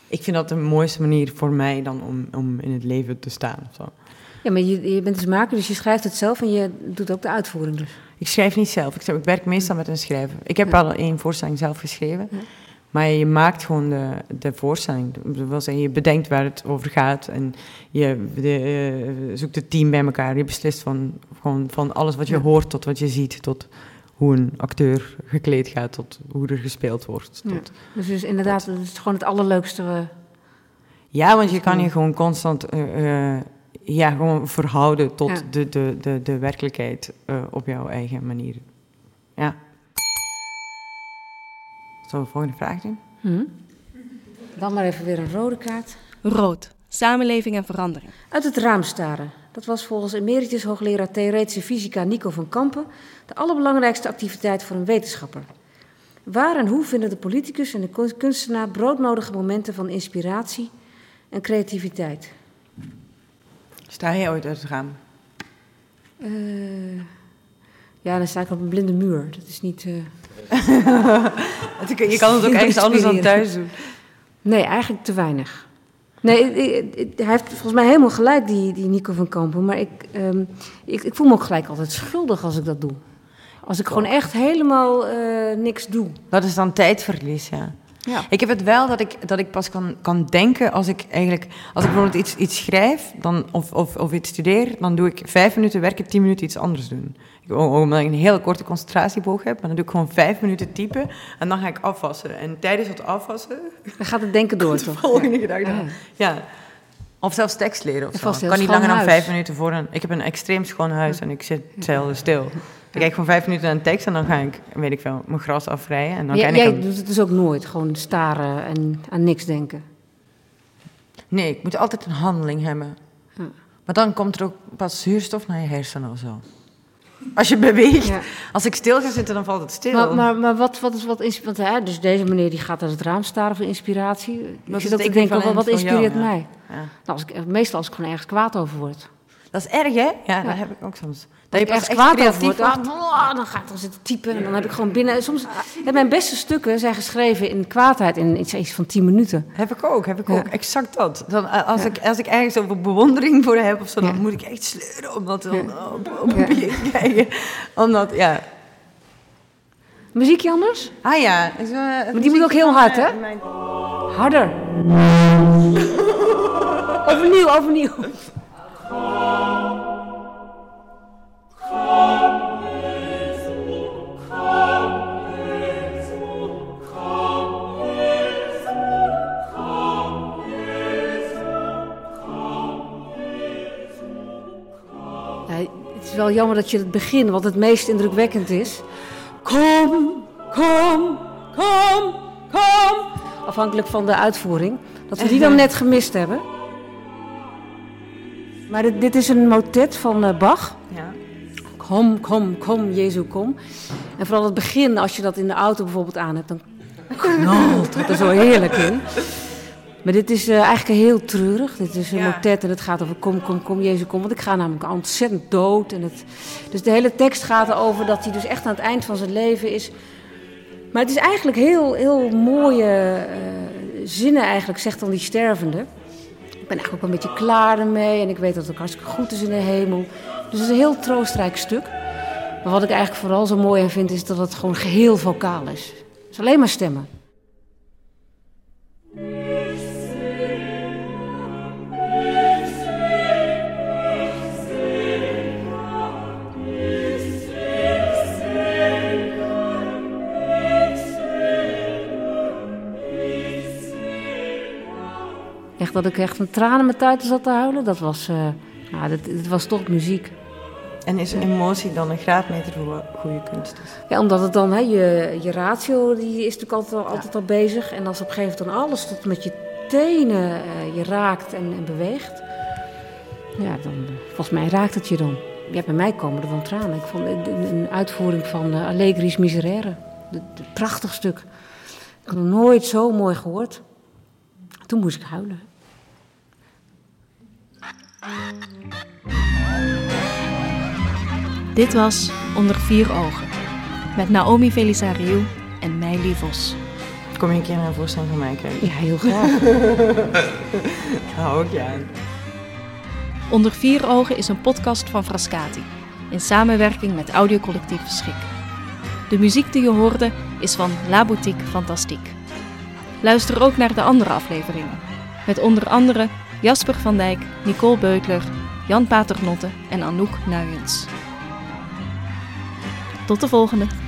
Ik 0.07 0.23
vind 0.23 0.35
dat 0.35 0.49
de 0.49 0.55
mooiste 0.55 1.01
manier 1.01 1.31
voor 1.35 1.49
mij 1.51 1.81
dan 1.81 2.01
om, 2.03 2.27
om 2.31 2.59
in 2.59 2.73
het 2.73 2.83
leven 2.83 3.19
te 3.19 3.29
staan. 3.29 3.57
of 3.69 3.75
Zo. 3.75 3.85
Ja, 4.43 4.51
maar 4.51 4.61
je, 4.61 4.93
je 4.93 5.01
bent 5.01 5.15
dus 5.15 5.25
maker, 5.25 5.57
dus 5.57 5.67
je 5.67 5.73
schrijft 5.73 6.03
het 6.03 6.13
zelf 6.13 6.41
en 6.41 6.51
je 6.51 6.69
doet 6.85 7.11
ook 7.11 7.21
de 7.21 7.29
uitvoering 7.29 7.77
dus. 7.77 7.89
Ik 8.17 8.27
schrijf 8.27 8.55
niet 8.55 8.69
zelf. 8.69 9.07
Ik, 9.07 9.23
werk 9.23 9.45
meestal 9.45 9.75
met 9.75 9.87
een 9.87 9.97
schrijver. 9.97 10.37
Ik 10.43 10.57
heb 10.57 10.71
Ja. 10.71 10.79
al 10.79 10.93
één 10.93 11.19
voorstelling 11.19 11.57
zelf 11.57 11.79
geschreven. 11.79 12.27
Ja. 12.31 12.37
Maar 12.95 13.07
je 13.07 13.25
maakt 13.25 13.63
gewoon 13.63 13.89
de, 13.89 14.09
de 14.39 14.53
voorstelling. 14.53 15.13
Dat 15.25 15.47
wil 15.47 15.61
zeggen, 15.61 15.83
je 15.83 15.89
bedenkt 15.89 16.27
waar 16.27 16.43
het 16.43 16.63
over 16.65 16.89
gaat. 16.89 17.27
En 17.27 17.53
je 17.91 18.25
de, 18.35 18.57
eh, 19.29 19.37
zoekt 19.37 19.55
het 19.55 19.69
team 19.69 19.89
bij 19.91 19.99
elkaar. 20.05 20.37
Je 20.37 20.43
beslist 20.43 20.81
van, 20.81 21.13
gewoon 21.41 21.67
van 21.71 21.93
alles 21.93 22.15
wat 22.15 22.27
je 22.27 22.35
Ja. 22.35 22.41
hoort 22.41 22.69
tot 22.69 22.85
wat 22.85 22.99
je 22.99 23.07
ziet. 23.07 23.41
Tot 23.41 23.67
hoe 24.13 24.35
een 24.35 24.53
acteur 24.57 25.15
gekleed 25.25 25.67
gaat. 25.67 25.91
Tot 25.91 26.19
hoe 26.31 26.47
er 26.47 26.57
gespeeld 26.57 27.05
wordt. 27.05 27.41
Ja. 27.43 27.49
Tot... 27.51 27.71
Dus, 27.93 28.07
dus 28.07 28.23
inderdaad, 28.23 28.65
het 28.65 28.79
is 28.79 28.97
gewoon 28.97 29.13
het 29.13 29.23
allerleukste. 29.23 29.83
eh, 29.83 29.99
Ja, 31.09 31.35
want 31.35 31.51
je 31.51 31.59
kan 31.59 31.79
je 31.79 31.89
gewoon 31.89 32.13
constant 32.13 32.65
eh, 32.65 33.37
ja, 33.83 34.09
gewoon 34.09 34.47
verhouden 34.47 35.15
tot 35.15 35.29
Ja. 35.29 35.41
de, 35.49 35.69
de, 35.69 35.97
de, 36.01 36.19
de 36.23 36.37
werkelijkheid 36.37 37.13
op 37.51 37.65
jouw 37.67 37.87
eigen 37.87 38.25
manier. 38.25 38.55
Ja. 39.35 39.55
Zullen 42.15 42.29
we 42.29 42.33
de 42.33 42.39
volgende 42.39 42.57
vraag 42.57 42.81
doen? 42.81 42.99
hm. 43.21 43.43
Dan 44.59 44.73
maar 44.73 44.83
even 44.85 45.05
weer 45.05 45.19
een 45.19 45.31
rode 45.31 45.57
kaart. 45.57 45.97
Rood. 46.21 46.71
Samenleving 46.87 47.55
en 47.55 47.65
verandering. 47.65 48.11
Uit 48.29 48.43
het 48.43 48.57
raam 48.57 48.83
staren. 48.83 49.31
Dat 49.51 49.65
was 49.65 49.85
volgens 49.85 50.13
emeritus 50.13 50.63
hoogleraar 50.63 51.11
theoretische 51.11 51.61
fysica 51.61 52.03
Nico 52.03 52.29
van 52.29 52.49
Kampen 52.49 52.85
de 53.25 53.35
allerbelangrijkste 53.35 54.07
activiteit 54.07 54.63
voor 54.63 54.75
een 54.75 54.85
wetenschapper. 54.85 55.43
Waar 56.23 56.55
en 56.57 56.67
hoe 56.67 56.83
vinden 56.83 57.09
de 57.09 57.15
politicus 57.15 57.73
en 57.73 57.81
de 57.81 57.89
kun- 57.89 58.17
kunstenaar 58.17 58.69
broodnodige 58.69 59.31
momenten 59.31 59.73
van 59.73 59.89
inspiratie 59.89 60.69
en 61.29 61.41
creativiteit? 61.41 62.31
Sta 63.87 64.11
je 64.11 64.29
ooit 64.29 64.45
uit 64.45 64.61
het 64.61 64.69
raam? 64.69 64.91
Eh, 66.17 66.95
ja, 68.01 68.17
dan 68.17 68.27
sta 68.27 68.41
ik 68.41 68.51
op 68.51 68.59
een 68.59 68.67
blinde 68.69 68.93
muur. 68.93 69.27
Dat 69.31 69.47
is 69.47 69.61
niet. 69.61 69.83
eh, 69.85 69.93
Je 72.09 72.17
kan 72.17 72.33
het 72.33 72.45
ook 72.45 72.53
ergens 72.53 72.77
anders 72.77 73.01
dan 73.01 73.19
thuis 73.19 73.53
doen. 73.53 73.69
Nee, 74.41 74.63
eigenlijk 74.63 75.03
te 75.03 75.13
weinig. 75.13 75.67
Nee, 76.21 76.43
hij 77.15 77.25
heeft 77.25 77.49
volgens 77.49 77.73
mij 77.73 77.85
helemaal 77.85 78.09
gelijk, 78.09 78.47
die, 78.47 78.73
die 78.73 78.85
Nico 78.85 79.13
van 79.13 79.27
Kampen. 79.27 79.65
Maar 79.65 79.79
ik, 79.79 79.89
ehm, 80.11 80.43
ik, 80.85 81.03
ik 81.03 81.15
voel 81.15 81.27
me 81.27 81.33
ook 81.33 81.43
gelijk 81.43 81.67
altijd 81.67 81.91
schuldig 81.91 82.43
als 82.43 82.57
ik 82.57 82.65
dat 82.65 82.81
doe. 82.81 82.91
Als 83.63 83.79
ik 83.79 83.87
gewoon 83.87 84.05
echt 84.05 84.31
helemaal 84.31 85.07
eh, 85.07 85.57
niks 85.57 85.87
doe. 85.87 86.07
Dat 86.29 86.43
is 86.43 86.53
dan 86.53 86.73
tijdverlies, 86.73 87.49
ja. 87.49 87.75
Ja. 88.05 88.25
Ik 88.29 88.39
heb 88.39 88.49
het 88.49 88.63
wel 88.63 88.87
dat 88.87 88.99
ik, 88.99 89.27
dat 89.27 89.39
ik 89.39 89.51
pas 89.51 89.69
kan, 89.69 89.95
kan 90.01 90.25
denken 90.25 90.71
als 90.71 90.87
ik 90.87 91.05
eigenlijk... 91.11 91.47
Als 91.73 91.83
ik 91.83 91.91
bijvoorbeeld 91.91 92.23
iets, 92.23 92.35
iets 92.35 92.63
schrijf 92.63 93.13
dan, 93.21 93.45
of, 93.51 93.71
of, 93.71 93.95
of 93.95 94.11
iets 94.11 94.29
studeer, 94.29 94.75
dan 94.79 94.95
doe 94.95 95.07
ik 95.07 95.21
vijf 95.25 95.55
minuten 95.55 95.81
werken, 95.81 96.07
tien 96.07 96.21
minuten 96.21 96.45
iets 96.45 96.57
anders 96.57 96.87
doen. 96.87 97.15
Ik, 97.41 97.55
omdat 97.55 97.99
ik 97.99 98.05
een 98.05 98.13
hele 98.13 98.39
korte 98.39 98.63
concentratieboog 98.63 99.43
heb, 99.43 99.53
maar 99.53 99.67
dan 99.67 99.75
doe 99.75 99.85
ik 99.85 99.91
gewoon 99.91 100.09
vijf 100.11 100.41
minuten 100.41 100.71
typen 100.71 101.09
en 101.39 101.49
dan 101.49 101.59
ga 101.59 101.67
ik 101.67 101.79
afwassen. 101.81 102.39
En 102.39 102.59
tijdens 102.59 102.87
het 102.87 103.05
afwassen, 103.05 103.59
Dan 103.97 104.05
gaat 104.05 104.21
het 104.21 104.33
denken 104.33 104.57
door, 104.57 104.77
de 104.77 104.93
volgende 104.93 105.39
gedachte. 105.39 105.71
Ja. 105.71 105.83
Ja. 106.15 106.43
Of 107.19 107.33
zelfs 107.33 107.55
tekst 107.55 107.83
leren 107.83 108.07
of 108.07 108.15
zo. 108.15 108.29
Ik 108.29 108.49
kan 108.49 108.59
niet 108.59 108.69
langer 108.69 108.87
dan 108.87 109.01
vijf 109.01 109.27
minuten 109.27 109.55
voor 109.55 109.71
een... 109.71 109.87
Ik 109.91 110.01
heb 110.01 110.11
een 110.11 110.21
extreem 110.21 110.63
schoon 110.63 110.91
huis 110.91 111.19
en 111.19 111.29
ik 111.29 111.43
zit 111.43 111.61
zelden 111.79 112.15
stil. 112.15 112.51
Ik 112.95 113.01
kijk 113.01 113.13
gewoon 113.13 113.25
vijf 113.25 113.45
minuten 113.45 113.67
naar 113.67 113.75
een 113.75 113.81
tekst 113.81 114.07
en 114.07 114.13
dan 114.13 114.25
ga 114.25 114.35
ik, 114.35 114.61
weet 114.73 114.91
ik 114.91 114.99
veel, 115.01 115.21
mijn 115.25 115.39
gras 115.39 115.67
afrijden. 115.67 116.17
En 116.17 116.27
dan 116.27 116.35
Jij, 116.37 116.49
ik 116.49 116.55
jij 116.55 116.65
hem- 116.65 116.81
doet 116.81 116.97
het 116.97 117.07
dus 117.07 117.19
ook 117.19 117.29
nooit. 117.29 117.65
Gewoon 117.65 117.95
staren 117.95 118.65
en 118.65 119.03
aan 119.09 119.23
niks 119.23 119.45
denken. 119.45 119.83
Nee, 121.27 121.49
ik 121.49 121.63
moet 121.63 121.77
altijd 121.77 122.05
een 122.05 122.11
handeling 122.11 122.63
hebben. 122.63 122.97
Ja. 123.37 123.43
Maar 123.85 123.95
dan 123.95 124.13
komt 124.13 124.39
er 124.39 124.45
ook 124.45 124.55
pas 124.75 125.01
zuurstof 125.01 125.47
naar 125.47 125.61
je 125.61 125.67
hersenen 125.67 126.11
of 126.11 126.17
zo. 126.17 126.39
Als 127.33 127.47
je 127.47 127.57
beweegt. 127.57 128.07
Ja. 128.07 128.19
Als 128.51 128.65
ik 128.65 128.75
stil 128.75 129.01
ga 129.01 129.11
zitten, 129.11 129.33
dan 129.35 129.43
valt 129.43 129.61
het 129.61 129.71
stil. 129.71 129.93
Maar, 129.93 130.15
maar, 130.15 130.35
maar 130.35 130.55
wat, 130.55 130.79
wat 130.79 130.93
is 130.93 131.05
wat 131.05 131.21
ins- 131.21 131.41
want, 131.41 131.57
hè, 131.57 131.83
Dus 131.83 131.99
deze 131.99 132.23
meneer 132.23 132.49
die 132.49 132.59
gaat 132.59 132.81
uit 132.81 132.91
het 132.91 133.01
raam 133.01 133.23
staren 133.23 133.55
voor 133.55 133.65
inspiratie. 133.65 134.39
Ik 134.41 134.57
Wat 134.65 134.81
zit 134.81 134.93
ook 134.93 134.99
te 134.99 135.05
ik 135.05 135.13
denken, 135.13 135.41
van 135.41 135.53
wat, 135.53 135.65
jou, 135.65 135.77
inspireert 135.77 136.13
ja. 136.13 136.19
mij? 136.19 136.45
Ja. 136.69 136.75
Nou, 136.75 136.87
als 137.05 137.25
ik, 137.25 137.45
meestal 137.45 137.77
als 137.77 137.87
ik 137.87 137.93
gewoon 137.93 138.09
ergens 138.11 138.27
kwaad 138.27 138.55
over 138.57 138.77
word. 138.77 139.09
Dat 139.51 139.65
is 139.65 139.67
erg, 139.71 139.93
hè? 139.93 140.01
Ja, 140.01 140.13
Ja. 140.25 140.41
dat 140.43 140.55
heb 140.57 140.71
ik 140.71 140.83
ook 140.83 140.95
soms. 140.95 141.27
Dat 141.49 141.59
je 141.59 141.65
echt 141.67 141.87
kwaad 141.87 142.19
over 142.19 142.41
wordt. 142.43 142.59
ah, 142.61 143.35
dan 143.35 143.45
ga 143.45 143.59
ik 143.59 143.67
dan 143.67 143.77
zitten 143.77 143.99
typen 144.01 144.35
en 144.35 144.43
dan 144.43 144.53
heb 144.53 144.65
ik 144.65 144.71
gewoon 144.71 144.91
binnen... 144.91 145.23
Soms, 145.23 145.45
mijn 145.93 146.09
beste 146.09 146.35
stukken 146.35 146.79
zijn 146.79 146.95
geschreven 146.95 147.49
in 147.49 147.67
kwaadheid 147.67 148.17
in 148.17 148.39
iets, 148.39 148.53
iets 148.53 148.71
van 148.71 148.85
tien 148.85 149.05
minuten. 149.05 149.45
Heb 149.51 149.71
ik 149.71 149.83
ook, 149.83 150.05
heb 150.05 150.19
ik 150.19 150.27
Ja. 150.27 150.33
ook. 150.33 150.47
Exact 150.47 150.95
dat. 150.97 151.23
Dan, 151.27 151.47
eh, 151.47 151.67
als, 151.67 151.85
ik, 151.85 151.97
als 152.03 152.17
ik 152.17 152.27
ergens 152.27 152.57
over 152.57 152.81
bewondering 152.81 153.43
voor 153.43 153.55
heb 153.57 153.81
of 153.81 153.89
zo, 153.89 154.01
dan 154.01 154.09
Ja. 154.13 154.21
moet 154.21 154.31
ik 154.33 154.41
echt 154.41 154.63
sleuren 154.63 155.15
om 155.15 155.25
dat 155.25 155.47
papier 156.35 156.67
te 156.69 156.89
krijgen. 156.89 157.27
Omdat, 157.75 158.11
ja... 158.13 158.39
Muziekje 160.11 160.51
anders? 160.51 160.91
Ah 161.01 161.21
ja. 161.21 161.51
Is, 161.57 161.69
uh, 161.69 161.75
maar 161.77 162.21
die 162.21 162.29
moet 162.31 162.43
ook 162.43 162.53
heel 162.53 162.71
hard, 162.73 162.95
hè? 162.95 163.13
Mijn... 163.19 163.39
Harder. 164.17 164.51
overnieuw, 167.11 167.47
overnieuw. 167.49 167.91
Wel 186.25 186.35
jammer 186.35 186.55
dat 186.55 186.71
je 186.71 186.77
het 186.77 186.91
begin, 186.91 187.29
wat 187.29 187.43
het 187.43 187.55
meest 187.55 187.87
indrukwekkend 187.87 188.49
is. 188.49 188.81
Kom, 189.43 190.23
kom, 190.53 191.17
kom, 191.55 192.13
kom. 192.51 192.97
Afhankelijk 193.47 193.87
van 193.87 194.05
de 194.05 194.15
uitvoering. 194.15 194.77
Dat 195.09 195.21
we 195.21 195.27
die 195.27 195.39
dan 195.39 195.55
net 195.55 195.73
gemist 195.73 196.13
hebben. 196.13 196.39
Maar 198.69 198.81
dit, 198.81 199.01
dit 199.01 199.15
is 199.15 199.27
een 199.27 199.47
motet 199.47 199.95
van 199.95 200.25
uh, 200.25 200.37
Bach. 200.37 200.75
Ja. 200.95 201.11
Kom, 201.77 202.19
kom, 202.19 202.57
kom, 202.57 202.91
Jezus, 202.91 203.23
kom. 203.29 203.55
En 204.17 204.25
vooral 204.25 204.45
het 204.45 204.53
begin, 204.53 204.97
als 204.97 205.15
je 205.15 205.21
dat 205.21 205.37
in 205.37 205.47
de 205.47 205.53
auto 205.53 205.83
bijvoorbeeld 205.83 206.17
aan 206.17 206.35
hebt, 206.35 206.47
dan 206.47 206.61
knalt 207.17 207.95
het 207.95 208.09
er 208.09 208.15
zo 208.15 208.29
heerlijk 208.29 208.73
in. 208.73 209.01
Maar 210.05 210.13
dit 210.13 210.29
is 210.29 210.49
uh, 210.49 210.59
eigenlijk 210.59 210.99
heel 210.99 211.25
treurig. 211.25 211.77
Dit 211.77 211.95
is 211.95 212.11
een 212.11 212.17
ja. 212.17 212.25
motet 212.25 212.63
en 212.63 212.69
het 212.69 212.81
gaat 212.81 213.01
over 213.01 213.15
kom, 213.15 213.41
kom, 213.41 213.63
kom, 213.63 213.81
Jezus, 213.81 214.07
kom. 214.07 214.19
Want 214.19 214.31
ik 214.31 214.39
ga 214.39 214.55
namelijk 214.55 214.91
ontzettend 214.91 215.51
dood. 215.51 215.91
En 215.91 216.01
het, 216.01 216.23
dus 216.71 216.81
de 216.81 216.91
hele 216.91 217.15
tekst 217.15 217.43
gaat 217.43 217.69
erover 217.69 218.05
dat 218.05 218.23
hij 218.23 218.33
dus 218.33 218.45
echt 218.45 218.65
aan 218.65 218.75
het 218.75 218.83
eind 218.83 219.05
van 219.05 219.17
zijn 219.17 219.33
leven 219.33 219.71
is. 219.71 219.91
Maar 220.91 221.01
het 221.01 221.11
is 221.11 221.17
eigenlijk 221.17 221.57
heel, 221.57 221.93
heel 221.93 222.29
mooie 222.29 223.25
uh, 223.27 224.01
zinnen 224.03 224.43
eigenlijk, 224.43 224.79
zegt 224.79 224.99
dan 224.99 225.09
die 225.09 225.19
stervende. 225.19 225.85
Ik 226.45 226.67
ben 226.67 226.77
eigenlijk 226.77 226.93
ook 226.93 227.01
een 227.01 227.15
beetje 227.15 227.33
klaar 227.33 227.79
ermee 227.79 228.21
en 228.21 228.29
ik 228.29 228.37
weet 228.37 228.55
dat 228.55 228.63
het 228.63 228.71
ook 228.71 228.77
hartstikke 228.77 229.09
goed 229.09 229.31
is 229.31 229.41
in 229.41 229.49
de 229.49 229.55
hemel. 229.55 230.05
Dus 230.51 230.59
het 230.59 230.61
is 230.61 230.69
een 230.69 230.75
heel 230.75 230.99
troostrijk 230.99 231.57
stuk. 231.57 231.83
Maar 232.63 232.73
wat 232.73 232.83
ik 232.83 232.89
eigenlijk 232.89 233.19
vooral 233.19 233.45
zo 233.45 233.57
mooi 233.57 233.83
aan 233.83 233.89
vind, 233.89 234.11
is 234.11 234.25
dat 234.25 234.37
het 234.37 234.55
gewoon 234.55 234.75
geheel 234.75 235.17
vocaal 235.17 235.67
is. 235.67 235.85
Het 235.85 236.31
is 236.31 236.39
alleen 236.39 236.59
maar 236.59 236.69
stemmen. 236.69 237.07
Dat 255.95 256.05
ik 256.05 256.17
echt 256.17 256.39
een 256.39 256.49
tranen 256.49 256.85
met 256.85 256.99
tijd 256.99 257.23
zat 257.23 257.43
te 257.43 257.49
huilen, 257.49 257.83
dat 257.83 257.99
was, 257.99 258.29
uh, 258.29 258.47
ja, 258.91 259.07
dat, 259.07 259.25
dat, 259.25 259.47
was 259.47 259.65
toch 259.65 259.87
muziek. 259.87 260.31
En 261.05 261.19
is 261.19 261.33
emotie 261.33 261.93
dan 261.93 262.09
een 262.09 262.17
graadmeter 262.17 262.73
voor 262.73 263.03
goede 263.17 263.43
kunst 263.51 263.79
is? 263.83 263.91
Ja, 264.09 264.19
omdat 264.19 264.41
het 264.41 264.53
dan, 264.53 264.71
hè, 264.71 264.79
je, 264.79 265.37
je 265.41 265.51
ratio 265.51 266.15
die 266.15 266.37
is 266.37 266.57
natuurlijk 266.57 266.71
altijd, 266.71 267.05
altijd 267.05 267.35
al 267.35 267.41
bezig. 267.41 267.91
En 267.91 268.07
als 268.07 268.21
op 268.21 268.27
een 268.27 268.33
gegeven 268.33 268.65
moment 268.65 268.83
alles 268.83 269.07
tot 269.07 269.25
met 269.25 269.43
je 269.43 269.51
tenen 269.87 270.61
uh, 270.65 270.95
je 270.95 271.03
raakt 271.03 271.53
en, 271.53 271.73
en, 271.77 271.85
beweegt. 271.85 272.41
Ja, 273.57 273.77
dan, 273.83 273.93
volgens 274.27 274.49
mij 274.49 274.67
raakt 274.67 274.95
het 274.95 275.07
je 275.07 275.17
dan. 275.17 275.35
Ja, 275.71 275.81
bij 275.81 275.93
mij 275.93 276.13
komen 276.13 276.41
er 276.41 276.49
dan 276.49 276.63
tranen. 276.63 276.95
Ik 276.95 277.01
vond 277.01 277.25
een, 277.47 277.87
uitvoering 277.91 278.45
van 278.45 278.73
Allegri's 278.73 279.37
Miserere. 279.37 279.95
Een 280.31 280.43
prachtig 280.73 281.13
stuk. 281.13 281.39
Ik 282.21 282.31
had 282.31 282.35
nog 282.35 282.45
nooit 282.45 282.83
zo 282.83 283.11
mooi 283.11 283.35
gehoord. 283.35 283.81
Toen 284.85 284.99
moest 284.99 285.15
ik 285.15 285.23
huilen. 285.23 285.59
Dit 291.73 291.93
was 291.93 292.31
Onder 292.57 292.75
Vier 292.75 293.11
Ogen 293.11 293.47
met 294.17 294.29
Naomi 294.29 294.71
Velisariou 294.71 295.43
en 295.79 295.97
Meili 295.97 296.35
Vos. 296.35 296.75
Kom 297.37 297.51
je 297.51 297.55
een 297.55 297.63
keer 297.63 297.75
naar 297.75 297.87
een 297.87 297.93
voorstelling 297.93 298.29
van 298.29 298.39
mij 298.39 298.55
kijken? 298.61 298.87
Ja, 298.87 298.93
heel 298.93 299.17
graag. 299.17 299.61
ik 301.27 301.35
hou 301.35 301.63
ook 301.65 301.71
ja. 301.71 301.93
Onder 303.49 303.71
Vier 303.71 304.07
Ogen 304.07 304.37
is 304.37 304.47
een 304.47 304.61
podcast 304.61 305.09
van 305.09 305.23
Frascati 305.23 305.83
in 306.29 306.41
samenwerking 306.41 307.15
met 307.15 307.29
audiocollectief 307.29 308.07
Schik. 308.07 308.33
De 309.29 309.39
muziek 309.39 309.73
die 309.73 309.81
je 309.81 309.89
hoorde 309.89 310.31
is 310.59 310.75
van 310.75 310.91
La 311.09 311.25
Boutique 311.25 311.65
Fantastique. 311.65 312.29
Luister 313.21 313.63
ook 313.63 313.77
naar 313.77 313.93
de 313.93 314.01
andere 314.01 314.29
afleveringen, 314.29 314.99
met 315.45 315.59
onder 315.59 315.89
andere 315.89 316.27
Jasper 316.61 316.95
van 316.95 317.17
Dijk, 317.17 317.39
Nicole 317.65 317.97
Beutler, 317.97 318.43
Jan 318.87 319.07
Paternotte 319.07 319.69
en 319.89 320.03
Anouk 320.03 320.37
Nuyens. 320.45 321.05
Tot 323.25 323.41
de 323.41 323.47
volgende! 323.47 324.04